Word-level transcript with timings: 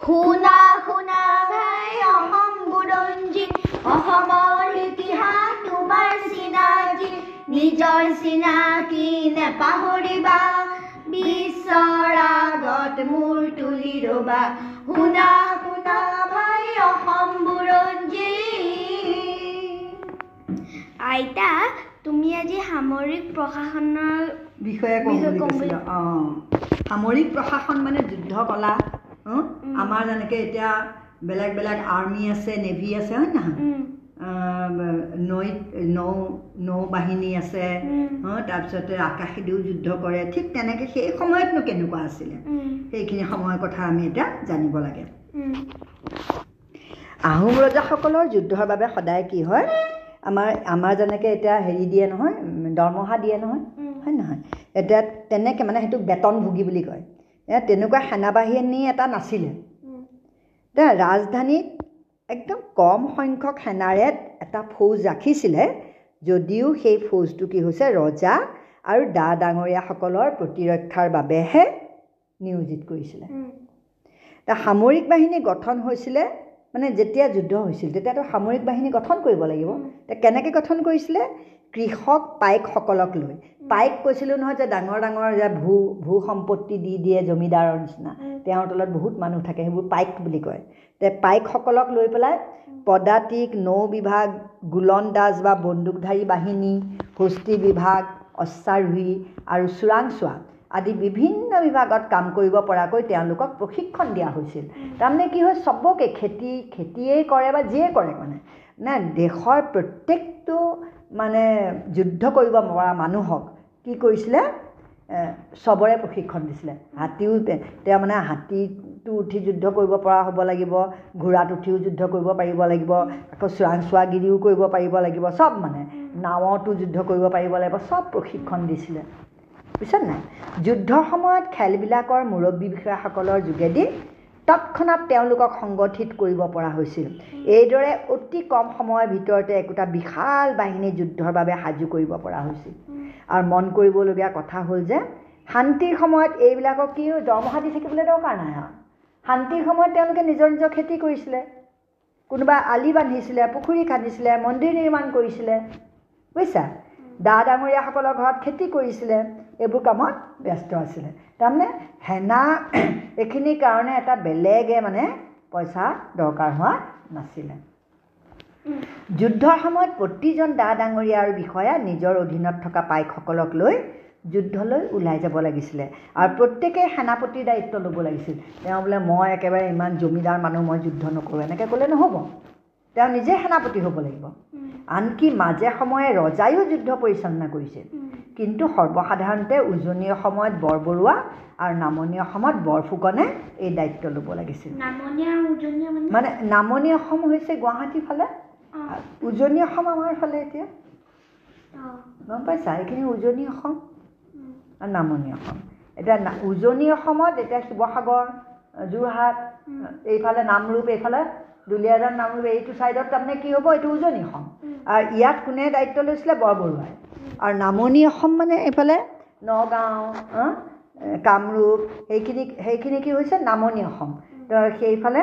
শুনা 0.00 0.56
শুনা 0.82 1.20
ভাই 1.48 1.90
অসম 2.10 2.54
বুৰঞ্জী 2.66 3.44
অসমৰ 3.88 4.76
ইতিহাস 4.80 5.52
তোমাৰ 5.64 6.12
চিনাকি 6.28 7.10
নিজৰ 7.48 8.02
চিনাকি 8.18 9.06
নেপাহৰিবা 9.36 10.38
বিশ্বৰ 11.08 12.18
আগত 12.22 13.06
মূৰ 13.08 13.42
তুলি 13.56 13.94
ৰবা 14.02 14.40
শুনা 14.86 15.28
শুনা 15.60 15.98
ভাই 16.30 16.64
অসম 16.84 17.36
বুৰঞ্জী 17.44 18.34
আইতা 21.06 21.48
তুমি 22.04 22.28
আজি 22.36 22.58
সামৰিক 22.64 23.28
প্ৰশাসনৰ 23.32 24.26
বিষয়ে 24.62 24.98
ক'ম 25.02 25.22
বুলি 25.22 25.42
কৈছিলো 25.42 25.78
অঁ। 25.92 26.24
সামৰিক 26.84 27.28
প্ৰশাসন 27.32 27.82
মানে 27.82 28.04
যুদ্ধ 28.08 28.46
কলা। 28.48 28.72
আমাৰ 29.82 30.02
যেনেকৈ 30.06 30.38
এতিয়া 30.40 30.70
বেলেগ 31.22 31.50
বেলেগ 31.54 31.78
আৰ্মি 31.92 32.22
আছে 32.30 32.52
নেভি 32.60 32.90
আছে 32.96 33.14
হয় 33.14 33.30
নহয়? 33.32 33.64
নৈত 35.24 35.58
নৌ 35.90 36.12
নৌ 36.62 36.78
বাহিনী 36.90 37.30
আছে 37.36 37.64
তাৰপিছতে 38.44 38.94
আকাশেদিও 39.04 39.58
যুদ্ধ 39.62 39.96
কৰে। 40.00 40.20
ঠিক 40.32 40.46
তেনেকৈ 40.52 40.86
সেই 40.90 41.08
সময়তনো 41.18 41.60
কেনেকুৱা 41.64 42.00
আছিলে? 42.04 42.36
সেইখিনি 42.90 43.24
সময়ৰ 43.28 43.58
কথা 43.60 43.80
আমি 43.86 44.02
এতিয়া 44.06 44.26
জানিব 44.48 44.74
লাগে। 44.80 45.04
আহোম 47.24 47.56
ৰজাসকলৰ 47.58 48.28
যুদ্ধৰ 48.30 48.66
বাবে 48.66 48.88
সদায় 48.92 49.24
কি 49.26 49.40
হয়? 49.44 49.66
আমাৰ 50.24 50.48
আমাৰ 50.68 50.96
যেনেকৈ 50.96 51.30
এতিয়া 51.30 51.54
হেৰি 51.60 51.86
দিয়ে 51.86 52.06
নহয় 52.06 52.34
দৰমহা 52.74 53.18
দিয়ে 53.18 53.36
নহয় 53.38 53.62
হয় 54.00 54.14
নহয়? 54.14 54.40
এতিয়া 54.74 55.00
তেনেকৈ 55.30 55.62
মানে 55.64 55.82
সেইটো 55.82 55.98
বেতনভোগী 56.06 56.62
বুলি 56.64 56.82
কয়। 56.84 57.02
এ 57.48 57.56
তেনেকুৱা 57.68 58.00
সেনাবাহিনী 58.08 58.80
এটা 58.92 59.04
নাছিলে। 59.14 59.50
এতিয়া 60.76 60.90
ৰাজধানীত 61.04 61.66
একদম 62.30 62.58
কম 62.80 63.00
সংখ্যক 63.16 63.56
সেনাৰে 63.64 64.06
এটা 64.44 64.60
ফৌজ 64.74 64.96
ৰাখিছিলে 65.08 65.62
যদিও 66.22 66.66
সেই 66.82 66.96
ফৌজটো 67.08 67.44
কি 67.52 67.58
হৈছে 67.66 67.84
ৰজা 68.00 68.34
আৰু 68.90 69.02
দা 69.18 69.28
ডাঙৰীয়াসকলৰ 69.42 70.28
প্ৰতিৰক্ষাৰ 70.38 71.08
বাবেহে 71.16 71.64
নিয়োজিত 72.40 72.80
কৰিছিলে। 72.90 73.26
সামৰিক 74.48 75.04
বাহিনী 75.12 75.38
গঠন 75.50 75.76
হৈছিলে 75.86 76.22
মানে 76.74 76.86
যেতিয়া 76.98 77.26
যুদ্ধ 77.36 77.52
হৈছিল 77.66 77.88
তেতিয়াতো 77.94 78.22
সামৰিক 78.32 78.62
বাহিনী 78.68 78.88
গঠন 78.98 79.16
কৰিব 79.26 79.42
লাগিব। 79.50 79.70
কেনেকৈ 80.22 80.50
গঠন 80.58 80.76
কৰিছিলে? 80.88 81.22
কৃষক 81.74 82.22
পাইকসকলক 82.40 83.12
লৈ। 83.16 83.34
পাইক 83.70 83.92
কৈছিলোঁ 84.04 84.36
নহয় 84.40 84.56
যে 84.60 84.66
ডাঙৰ 84.74 84.98
ডাঙৰ 85.04 85.30
যে 85.40 85.48
ভূ 85.60 85.74
ভূ 86.04 86.14
সম্পত্তি 86.26 86.76
দি 86.84 86.94
দিয়ে 87.04 87.18
জমিদাৰৰ 87.28 87.78
নিচিনা। 87.80 88.12
তেওঁৰ 88.44 88.66
তলত 88.70 88.90
বহুত 88.96 89.14
মানুহ 89.22 89.40
থাকে 89.48 89.60
সেইবোৰ 89.66 89.86
পাইক 89.94 90.20
বুলি 90.24 90.40
কয়। 90.46 90.60
তে 91.00 91.06
পাইকসকলক 91.24 91.88
লৈ 91.96 92.08
পেলাই 92.08 92.36
পদাতিক 92.86 93.50
নৌ 93.60 93.80
বিভাগ 93.86 94.26
গোলন্দাজ 94.74 95.34
বা 95.42 95.54
বন্দুকধাৰী 95.62 96.24
বাহিনী 96.32 96.74
হস্তি 97.18 97.54
বিভাগ 97.66 98.02
অশ্বাৰোহী 98.44 99.10
আৰু 99.54 99.66
চোৰাংচোৱা 99.78 100.34
আদি 100.78 100.92
বিভিন্ন 101.04 101.50
বিভাগত 101.60 102.02
কাম 102.10 102.26
কৰিব 102.36 102.56
পৰাকৈ 102.70 103.02
তেওঁলোকক 103.10 103.50
প্ৰশিক্ষণ 103.60 104.06
দিয়া 104.16 104.30
হৈছিল। 104.30 104.64
তাৰমানে 104.98 105.26
কি 105.32 105.40
হয় 105.44 105.56
চবকে 105.66 106.06
খেতি 106.18 106.52
খেতিয়েই 106.74 107.24
কৰে 107.32 107.50
বা 107.56 107.62
যিয়ে 107.72 107.88
কৰে 107.96 108.12
মানে। 108.20 108.36
নে 108.78 108.94
দেশৰ 109.16 109.60
প্ৰত্যেকটো 109.74 110.56
মানে 111.18 111.42
যুদ্ধ 111.96 112.22
কৰিব 112.36 112.56
পৰা 112.68 112.92
মানুহক 113.02 113.42
কি 113.86 113.92
কৰিছিলে? 114.04 114.40
চবৰে 115.64 115.94
প্ৰশিক্ষণ 116.02 116.42
দিছিলে। 116.48 116.72
হাতীও 117.00 117.32
তেওঁ 117.84 117.98
মানে 118.02 118.14
হাতীটো 118.28 119.10
উঠি 119.20 119.38
যুদ্ধ 119.46 119.64
কৰিব 119.76 119.92
পৰা 120.04 120.18
হ'ব 120.26 120.38
লাগিব 120.50 120.72
ঘোঁৰাত 121.22 121.48
উঠিও 121.56 121.76
যুদ্ধ 121.84 122.02
কৰিব 122.14 122.28
পাৰিব 122.40 122.60
লাগিব 122.72 122.92
আকৌ 123.34 123.46
চোৰাংচোৱাগিৰিও 123.58 124.36
কৰিব 124.46 124.62
পাৰিব 124.74 124.94
লাগিব 125.06 125.26
চব 125.38 125.52
মানে 125.64 125.80
নাৱতো 126.24 126.70
যুদ্ধ 126.80 126.96
কৰিব 127.08 127.24
পাৰিব 127.36 127.52
লাগিব 127.62 127.76
চব 127.90 128.02
প্ৰশিক্ষণ 128.12 128.60
দিছিলে। 128.70 129.02
বুজিছে 129.78 129.98
নাই? 130.08 130.20
যুদ্ধৰ 130.66 131.02
সময়ত 131.10 131.44
খেলবিলাকৰ 131.56 132.22
মুৰব্বী 132.32 132.66
বিষয়াসকলৰ 132.74 133.38
যোগেদি 133.48 133.84
তৎক্ষণাত 134.48 135.00
তেওঁলোকক 135.10 135.50
সংগঠিত 135.60 136.08
কৰিব 136.20 136.40
পৰা 136.54 136.70
হৈছিল। 136.76 137.06
এইদৰে 137.56 137.90
অতি 138.14 138.40
কম 138.52 138.66
সময়ৰ 138.78 139.06
ভিতৰতে 139.14 139.52
একোটা 139.62 139.84
বিশাল 139.96 140.46
বাহিনী 140.60 140.90
যুদ্ধৰ 140.98 141.32
বাবে 141.38 141.52
সাজু 141.62 141.86
কৰিব 141.94 142.12
পৰা 142.24 142.40
হৈছিল। 142.46 142.74
আৰু 143.32 143.42
মন 143.52 143.64
কৰিবলগীয়া 143.76 144.30
কথা 144.38 144.58
হ'ল 144.68 144.80
যে 144.90 144.98
শান্তিৰ 145.48 145.94
সময়ত 146.02 146.32
এইবিলাকক 146.46 146.90
কি 146.96 147.04
দৰমহা 147.28 147.58
দি 147.64 147.70
থাকিবলৈ 147.74 148.04
দৰকাৰ 148.12 148.34
নাই 148.42 148.52
আৰু। 148.60 148.70
শান্তিৰ 149.26 149.62
সময়ত 149.68 149.90
তেওঁলোকে 149.96 150.22
নিজৰ 150.30 150.48
নিজৰ 150.54 150.70
খেতি 150.76 150.96
কৰিছিলে। 151.04 151.40
কোনোবা 152.30 152.56
আলি 152.74 152.90
বান্ধিছিলে 152.96 153.42
পুখুৰী 153.54 153.82
খান্দিছিলে 153.90 154.30
মন্দিৰ 154.46 154.72
নিৰ্মাণ 154.78 155.04
কৰিছিলে। 155.16 155.54
বুজিছা? 156.36 156.64
দা 157.26 157.36
ডাঙৰীয়াসকলৰ 157.48 158.14
ঘৰত 158.20 158.36
খেতি 158.44 158.66
কৰিছিলে। 158.76 159.18
এইবোৰ 159.60 159.82
কামত 159.86 160.14
ব্যস্ত 160.44 160.70
আছিলে। 160.84 161.10
তাৰমানে 161.40 161.66
সেনা 162.06 162.40
এইখিনিৰ 163.22 163.56
কাৰণে 163.64 163.92
এটা 164.00 164.14
বেলেগে 164.26 164.78
মানে 164.86 165.02
পইচা 165.52 165.84
দৰকাৰ 166.18 166.50
হোৱা 166.58 166.72
নাছিলে। 167.16 167.54
যুদ্ধৰ 169.18 169.56
সময়ত 169.64 169.90
প্ৰতিজন 170.00 170.50
দা 170.60 170.68
ডাঙৰীয়া 170.80 171.18
আৰু 171.22 171.32
বিষয়া 171.42 171.74
নিজৰ 171.88 172.14
অধীনত 172.24 172.56
থকা 172.64 172.80
পাইকসকলক 172.90 173.50
লৈ 173.60 173.74
যুদ্ধলৈ 174.32 174.82
ওলাই 174.96 175.18
যাব 175.24 175.36
লাগিছিলে 175.46 175.84
আৰু 176.20 176.30
প্ৰত্যেকে 176.38 176.82
সেনাপতিৰ 176.94 177.44
দায়িত্ব 177.50 177.74
ল'ব 177.84 177.96
লাগিছিল। 178.06 178.36
তেওঁ 178.62 178.80
বোলে 178.84 178.98
মই 179.10 179.28
একেবাৰে 179.36 179.66
ইমান 179.74 179.90
জমিদাৰ 180.02 180.38
মানুহ 180.44 180.62
মই 180.70 180.78
যুদ্ধ 180.86 181.02
নকৰোঁ 181.16 181.40
এনেকৈ 181.46 181.66
ক'লে 181.72 181.86
নহ'ব। 181.94 182.14
তেওঁ 182.96 183.08
নিজে 183.16 183.32
সেনাপতি 183.42 183.78
হ'ব 183.84 183.96
লাগিব। 184.06 184.24
আনকি 184.96 185.26
মাজে 185.42 185.68
সময়ে 185.78 186.08
ৰজায়ো 186.20 186.60
যুদ্ধ 186.70 186.88
পৰিচালনা 187.02 187.46
কৰিছিল। 187.54 187.86
কিন্তু 188.36 188.64
সৰ্বসাধাৰণতে 188.76 189.56
উজনিৰ 189.72 190.14
সময়ত 190.22 190.54
বৰবৰুৱা 190.64 191.14
আৰু 191.64 191.74
নামনি 191.84 192.16
অসমত 192.24 192.56
বৰফুকনে 192.68 193.24
এই 193.64 193.70
দায়িত্ব 193.78 194.04
ল'ব 194.16 194.28
লাগিছিল। 194.38 194.72
উজনি 195.52 195.84
মানে? 195.86 196.08
মানে 196.14 196.28
নামনি 196.54 196.88
অসম 196.98 197.20
হৈছে 197.30 197.52
গুৱাহাটীৰ 197.62 198.04
ফালে। 198.08 198.26
উজনি 199.28 199.60
অসম 199.62 199.84
আমাৰ 199.94 200.14
ফালে 200.20 200.36
এতিয়া। 200.40 200.66
গম 202.28 202.40
পাইছা? 202.46 202.70
এইখিনি 202.80 203.02
উজনি 203.14 203.44
অসম 203.52 203.72
আৰু 204.80 204.90
নামনি 204.96 205.30
অসম। 205.32 205.56
এতিয়া 205.96 206.16
উজনি 206.50 206.86
অসমত 206.96 207.34
এতিয়া 207.44 207.60
শিৱসাগৰ 207.68 208.24
যোৰহাট। 208.92 209.36
এইফালে 210.12 210.42
নামৰূপ 210.52 210.86
এইফালে 210.94 211.20
দুলীয়াজান 211.70 212.12
নামৰূপ 212.22 212.44
এইটো 212.50 212.72
ছাইডত 212.78 213.06
তাৰমানে 213.12 213.34
কি 213.42 213.48
হ'ব? 213.54 213.66
এইটো 213.72 213.88
উজনি 213.96 214.20
অসম। 214.26 214.44
আৰু 214.92 215.04
ইয়াত 215.18 215.36
কোনে 215.44 215.64
দায়িত্ব 215.76 215.98
লৈছিলে? 216.08 216.34
বৰবৰুৱাই 216.44 216.92
আৰু 217.44 217.54
নামনি 217.58 218.00
অসম 218.06 218.30
মানে 218.38 218.56
এইফালে 218.66 218.96
নগাঁও 219.42 220.04
কামৰূপ 221.24 221.80
সেইখিনি 222.08 222.42
সেইখিনি 222.64 222.98
কি 223.04 223.10
হৈছে? 223.12 223.36
নামনি 223.40 223.80
অসম। 223.84 224.10
তো 224.48 224.54
সেইফালে 224.80 225.22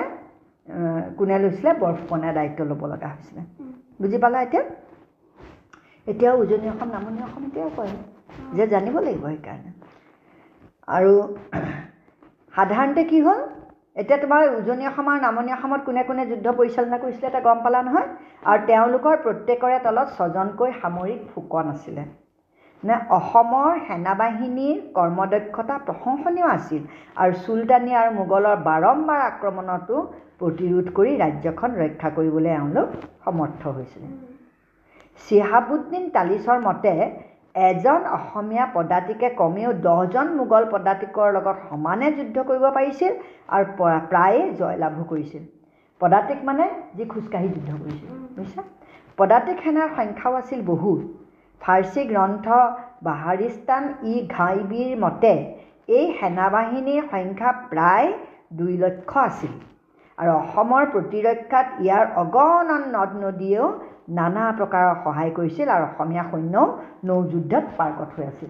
কোনে 1.17 1.37
লৈছিলে? 1.43 1.71
বৰফুকনে 1.81 2.29
দায়িত্ব 2.37 2.59
ল'ব 2.69 2.81
লগা 2.91 3.07
হৈছিলে। 3.13 3.41
বুজি 3.99 4.17
পালা 4.23 4.37
এতিয়া? 4.45 4.63
এতিয়াও 6.07 6.35
উজনি 6.43 6.67
অসম 6.69 6.89
নামনি 6.91 7.19
অসম 7.23 7.41
এতিয়াও 7.45 7.69
কয়। 7.77 7.93
যে 8.57 8.63
জানিব 8.73 8.95
লাগিব 8.99 9.25
সেইকাৰণে। 9.27 9.69
আৰু 10.87 11.13
সাধাৰণতে 12.53 13.03
কি 13.09 13.19
হ'ল? 13.21 13.39
এতিয়া 13.95 14.17
তোমাৰ 14.21 14.43
উজনি 14.59 14.85
অসম 14.89 15.07
আৰু 15.11 15.21
নামনি 15.23 15.51
অসমত 15.55 15.81
কোনে 15.87 16.03
কোনে 16.05 16.23
যুদ্ধ 16.29 16.47
পৰিচালনা 16.59 16.97
কৰিছিলে 17.01 17.27
এটা 17.27 17.41
গম 17.47 17.59
পালা 17.65 17.81
নহয়? 17.87 18.07
আৰু 18.49 18.59
তেওঁলোকৰ 18.69 19.15
প্ৰত্যেকৰে 19.25 19.77
তলত 19.85 20.07
ছজনকৈ 20.17 20.71
সামৰিক 20.81 21.19
ফুকন 21.31 21.65
আছিলে। 21.73 22.03
নে 22.83 22.95
অসমৰ 23.17 23.69
সেনাবাহিনীৰ 23.87 24.79
কৰ্মদক্ষতা 24.97 25.75
প্ৰশংসনীয় 25.87 26.47
আছিল 26.57 26.81
আৰু 27.21 27.31
চুলতানী 27.43 27.91
আৰু 28.01 28.09
মোগলৰ 28.19 28.57
বাৰম্বাৰ 28.69 29.19
আক্ৰমণতো 29.29 29.95
প্ৰতিৰোধ 30.39 30.87
কৰি 30.97 31.11
ৰাজ্যখন 31.23 31.69
ৰক্ষা 31.83 32.09
কৰিবলৈ 32.17 32.51
এওঁলোক 32.59 32.89
সমৰ্থ 33.25 33.61
হৈছিলে। 33.75 34.07
চিহাবুদ্দিন 35.21 36.03
তালিচৰ 36.17 36.57
মতে 36.67 36.93
এজন 37.55 38.01
অসমীয়া 38.17 38.65
পদাতিকে 38.75 39.27
কমেও 39.41 39.71
দহজন 39.87 40.27
মোগল 40.37 40.63
পদাতিকৰ 40.73 41.27
লগত 41.37 41.57
সমানে 41.69 42.07
যুদ্ধ 42.17 42.37
কৰিব 42.49 42.65
পাৰিছিল 42.77 43.11
আৰু 43.55 43.65
প্ৰায়ে 44.11 44.41
জয়লাভো 44.59 45.03
কৰিছিল। 45.11 45.43
পদাতিক 46.01 46.39
মানে 46.49 46.65
যি 46.97 47.03
খোজকাঢ়ি 47.11 47.49
যুদ্ধ 47.55 47.71
কৰিছিল 47.83 48.09
বুজিছা? 48.37 48.63
পদাতিক 49.17 49.57
সেনাৰ 49.63 49.89
সংখ্যাও 49.97 50.33
আছিল 50.41 50.59
বহুত। 50.71 50.99
ফাৰ্চী 51.61 52.01
গ্ৰন্থ 52.11 52.47
বাহাৰিস্তান 53.07 53.83
ই 54.03 54.15
ঘাইবিৰ 54.35 54.91
মতে 55.03 55.33
এই 55.97 56.05
সেনাবাহিনীৰ 56.19 57.03
সংখ্যা 57.13 57.51
প্ৰায় 57.71 58.09
দুই 58.59 58.73
লক্ষ 58.83 59.11
আছিল। 59.27 59.53
আৰু 60.17 60.31
অসমৰ 60.41 60.83
প্ৰতিৰক্ষাত 60.93 61.67
ইয়াৰ 61.85 62.05
অগণন 62.23 62.83
নদ 62.95 63.11
নদীয়েও 63.23 63.67
নানা 64.07 64.43
প্ৰকাৰৰ 64.59 64.95
সহায় 65.03 65.31
কৰিছিল 65.37 65.67
আৰু 65.75 65.83
অসমীয়া 65.89 66.23
সৈন্যও 66.31 66.65
নৌযুদ্ধত 67.07 67.65
পাৰ্গত 67.77 68.09
হৈ 68.15 68.25
আছিল। 68.31 68.49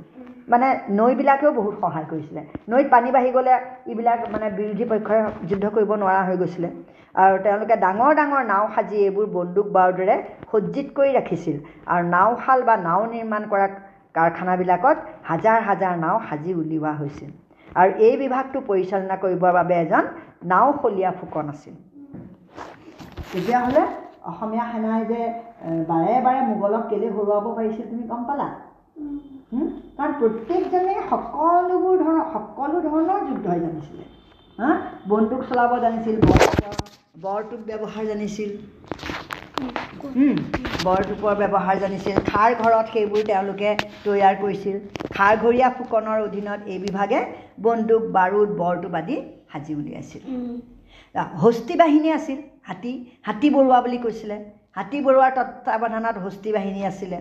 মানে 0.52 0.68
নৈবিলাকেও 1.00 1.52
বহুত 1.60 1.76
সহায় 1.84 2.08
কৰিছিলে। 2.12 2.42
নৈত 2.72 2.88
পানী 2.94 3.10
বাঢ়ি 3.16 3.32
গ'লে 3.38 3.54
এইবিলাক 3.90 4.20
মানে 4.34 4.48
বিৰোধী 4.58 4.86
পক্ষই 4.92 5.22
যুদ্ধ 5.50 5.66
কৰিব 5.76 5.92
নোৱাৰা 6.02 6.22
হৈ 6.28 6.36
গৈছিলে। 6.42 6.70
আৰু 7.24 7.36
তেওঁলোকে 7.46 7.76
ডাঙৰ 7.86 8.12
ডাঙৰ 8.20 8.44
নাও 8.52 8.66
সাজি 8.76 8.98
এইবোৰ 9.08 9.26
বন্দুক 9.38 9.68
বাৰুদৰে 9.78 10.16
সজ্জিত 10.52 10.88
কৰি 10.98 11.12
ৰাখিছিল। 11.20 11.58
আৰু 11.94 12.04
নাওশাল 12.16 12.60
বা 12.68 12.76
নাও 12.88 13.02
নিৰ্মাণ 13.14 13.44
কৰা 13.52 13.68
কাৰখানাবিলাকত 14.18 14.98
হাজাৰ 15.30 15.60
হাজাৰ 15.68 15.94
নাও 16.04 16.18
সাজি 16.30 16.52
উলিওৱা 16.62 16.94
হৈছিল। 17.00 17.32
আৰু 17.82 17.92
এই 18.08 18.16
বিভাগটো 18.24 18.58
পৰিচালনা 18.70 19.16
কৰিবৰ 19.24 19.52
বাবে 19.60 19.74
এজন 19.84 20.04
নাওশলীয়া 20.52 21.12
ফুকন 21.20 21.46
আছিল। 21.54 21.76
তেতিয়াহ'লে 23.32 23.84
অসমীয়া 24.32 24.66
সেনাই 24.72 25.02
যে 25.12 25.22
বাৰে 25.90 26.14
বাৰে 26.26 26.40
মোগলক 26.50 26.84
কেলে 26.92 27.08
হৰুৱাব 27.16 27.46
পাৰিছিল 27.58 27.86
তুমি 27.92 28.04
গম 28.12 28.22
পালা? 28.30 28.48
কাৰণ 29.98 30.12
প্ৰত্যেকজনে 30.20 30.94
সকলোবোৰ 31.12 31.96
ধৰণৰ 32.04 32.26
সকলো 32.36 32.78
ধৰণৰ 32.88 33.20
যুদ্ধই 33.30 33.60
জানিছিলে। 33.66 34.04
হা? 34.60 34.70
বন্দুক 35.12 35.42
চলাব 35.50 35.72
জানিছিল 35.86 36.16
বৰ 36.28 36.40
বৰটোপ 37.26 37.62
ব্যৱহাৰ 37.70 38.06
জানিছিল। 38.12 38.50
বৰটোপৰ 40.86 41.36
ব্যৱহাৰ 41.42 41.78
জানিছিল। 41.84 42.16
খাৰ 42.32 42.50
ঘৰত 42.62 42.86
সেইবোৰ 42.94 43.22
তেওঁলোকে 43.30 43.70
তৈয়াৰ 44.06 44.36
কৰিছিল। 44.44 44.76
খাৰঘৰীয়া 45.18 45.70
ফুকনৰ 45.78 46.20
অধীনত 46.28 46.60
এই 46.74 46.80
বিভাগে 46.86 47.20
বন্দুক 47.68 48.04
বাৰুদ 48.18 48.50
বৰটোপ 48.62 48.94
আদি 49.02 49.18
সাজি 49.52 49.74
উলিয়াইছিল। 49.82 50.22
হস্তি 51.44 51.74
বাহিনী 51.84 52.10
আছিল। 52.18 52.40
হাতী 52.66 52.92
হাতী 53.22 53.48
বৰুৱা 53.50 53.80
বুলি 53.86 53.98
কৈছিলে। 54.04 54.38
হাতী 54.78 55.00
বৰুৱাৰ 55.06 55.32
তত্বাৱধানত 55.38 56.18
হস্তি 56.18 56.50
বাহিনী 56.54 56.82
আছিলে। 56.86 57.18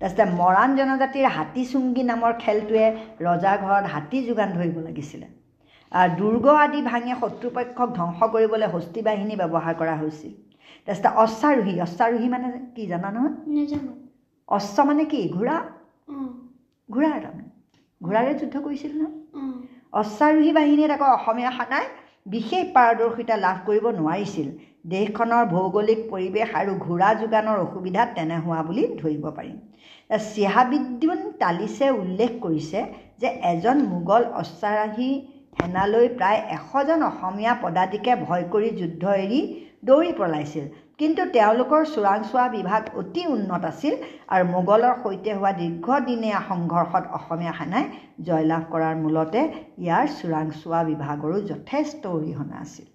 তাৰপিছতে 0.00 0.24
মৰাণ 0.32 0.70
জনজাতিৰ 0.78 1.26
হাতী 1.36 1.62
চুংগী 1.70 2.02
নামৰ 2.08 2.32
খেলটোৱে 2.42 2.86
ৰজাৰ 3.20 3.56
ঘৰত 3.64 3.84
হাতী 3.94 4.18
যোগান 4.26 4.48
ধৰিব 4.52 4.76
লাগিছিলে। 4.82 5.26
দুৰ্গ 6.16 6.44
আদি 6.60 6.80
ভাঙি 6.86 7.12
শত্ৰুপক্ষক 7.20 7.88
ধ্বংস 7.94 8.20
কৰিবলৈ 8.32 8.68
হস্তি 8.72 9.00
বাহিনী 9.02 9.34
ব্যৱহাৰ 9.42 9.74
কৰা 9.80 9.94
হৈছিল। 10.00 10.32
তাৰপিছতে 10.88 11.08
অশ্বাৰোহী 11.22 11.74
অশ্বাৰোহী 11.80 12.28
মানে 12.28 12.48
কি 12.76 12.84
জানা 12.86 13.08
নহয়? 13.10 13.34
নাজানো। 13.56 13.92
অশ্ব 14.48 14.76
মানে 14.82 15.04
কি? 15.04 15.20
ঘোঁৰা? 15.28 15.56
অঁ 16.08 16.28
ঘোঁৰাৰ 16.88 17.18
তাৰমানে 17.22 17.50
ঘোঁৰাৰে 18.00 18.32
যুদ্ধ 18.40 18.54
কৰিছিল 18.64 18.92
নহয় 18.98 19.14
অঁ 19.36 20.02
অশ্বাৰোহী 20.02 20.52
বাহিনীত 20.52 20.90
আকৌ 20.90 21.06
অসমীয়া 21.12 21.50
সেনাই 21.58 21.86
বিশেষ 22.26 22.64
পাৰদৰ্শিতা 22.74 23.36
লাভ 23.36 23.56
কৰিব 23.66 23.84
নোৱাৰিছিল। 23.98 24.48
দেশখনৰ 24.92 25.44
ভৌগোলিক 25.54 26.00
পৰিৱেশ 26.12 26.48
আৰু 26.60 26.72
ঘোঁৰা 26.86 27.08
যোগানৰ 27.20 27.58
অসুবিধাত 27.66 28.08
তেনে 28.16 28.36
হোৱা 28.44 28.60
বুলি 28.68 28.84
ধৰিব 29.00 29.24
পাৰিম 29.38 29.56
চিহাবিদ্দিন 30.32 31.20
তালিছে 31.42 31.86
উল্লেখ 32.02 32.30
কৰিছে 32.44 32.80
যে 33.20 33.28
এজন 33.52 33.78
মোগল 33.92 34.22
অশ্বাৰোহী 34.40 35.10
সেনালৈ 35.58 36.06
প্ৰায় 36.18 36.40
এশজন 36.56 37.00
অসমীয়া 37.10 37.52
পদাতিকে 37.62 38.12
ভয় 38.26 38.44
কৰি 38.52 38.68
যুদ্ধ 38.80 39.02
এৰি 39.24 39.40
দৌৰি 39.88 40.12
পলাইছিল। 40.20 40.66
কিন্তু 41.00 41.22
তেওঁলোকৰ 41.36 41.82
চোৰাংচোৱা 41.94 42.44
বিভাগ 42.56 42.82
অতি 43.00 43.22
উন্নত 43.34 43.62
আছিল 43.72 43.94
আৰু 44.34 44.44
মোগলৰ 44.54 44.94
সৈতে 45.02 45.30
হোৱা 45.38 45.52
দীৰ্ঘদিনীয়া 45.60 46.38
সংঘৰ্ষত 46.50 47.04
অসমীয়া 47.18 47.54
সেনাই 47.58 47.84
জয়লাভ 48.28 48.62
কৰাৰ 48.72 48.94
মূলতে 49.04 49.40
ইয়াৰ 49.84 50.06
চোৰাংচোৱা 50.18 50.80
বিভাগৰো 50.90 51.36
যথেষ্ট 51.50 52.02
অৰিহণা 52.16 52.56
আছিল। 52.64 52.86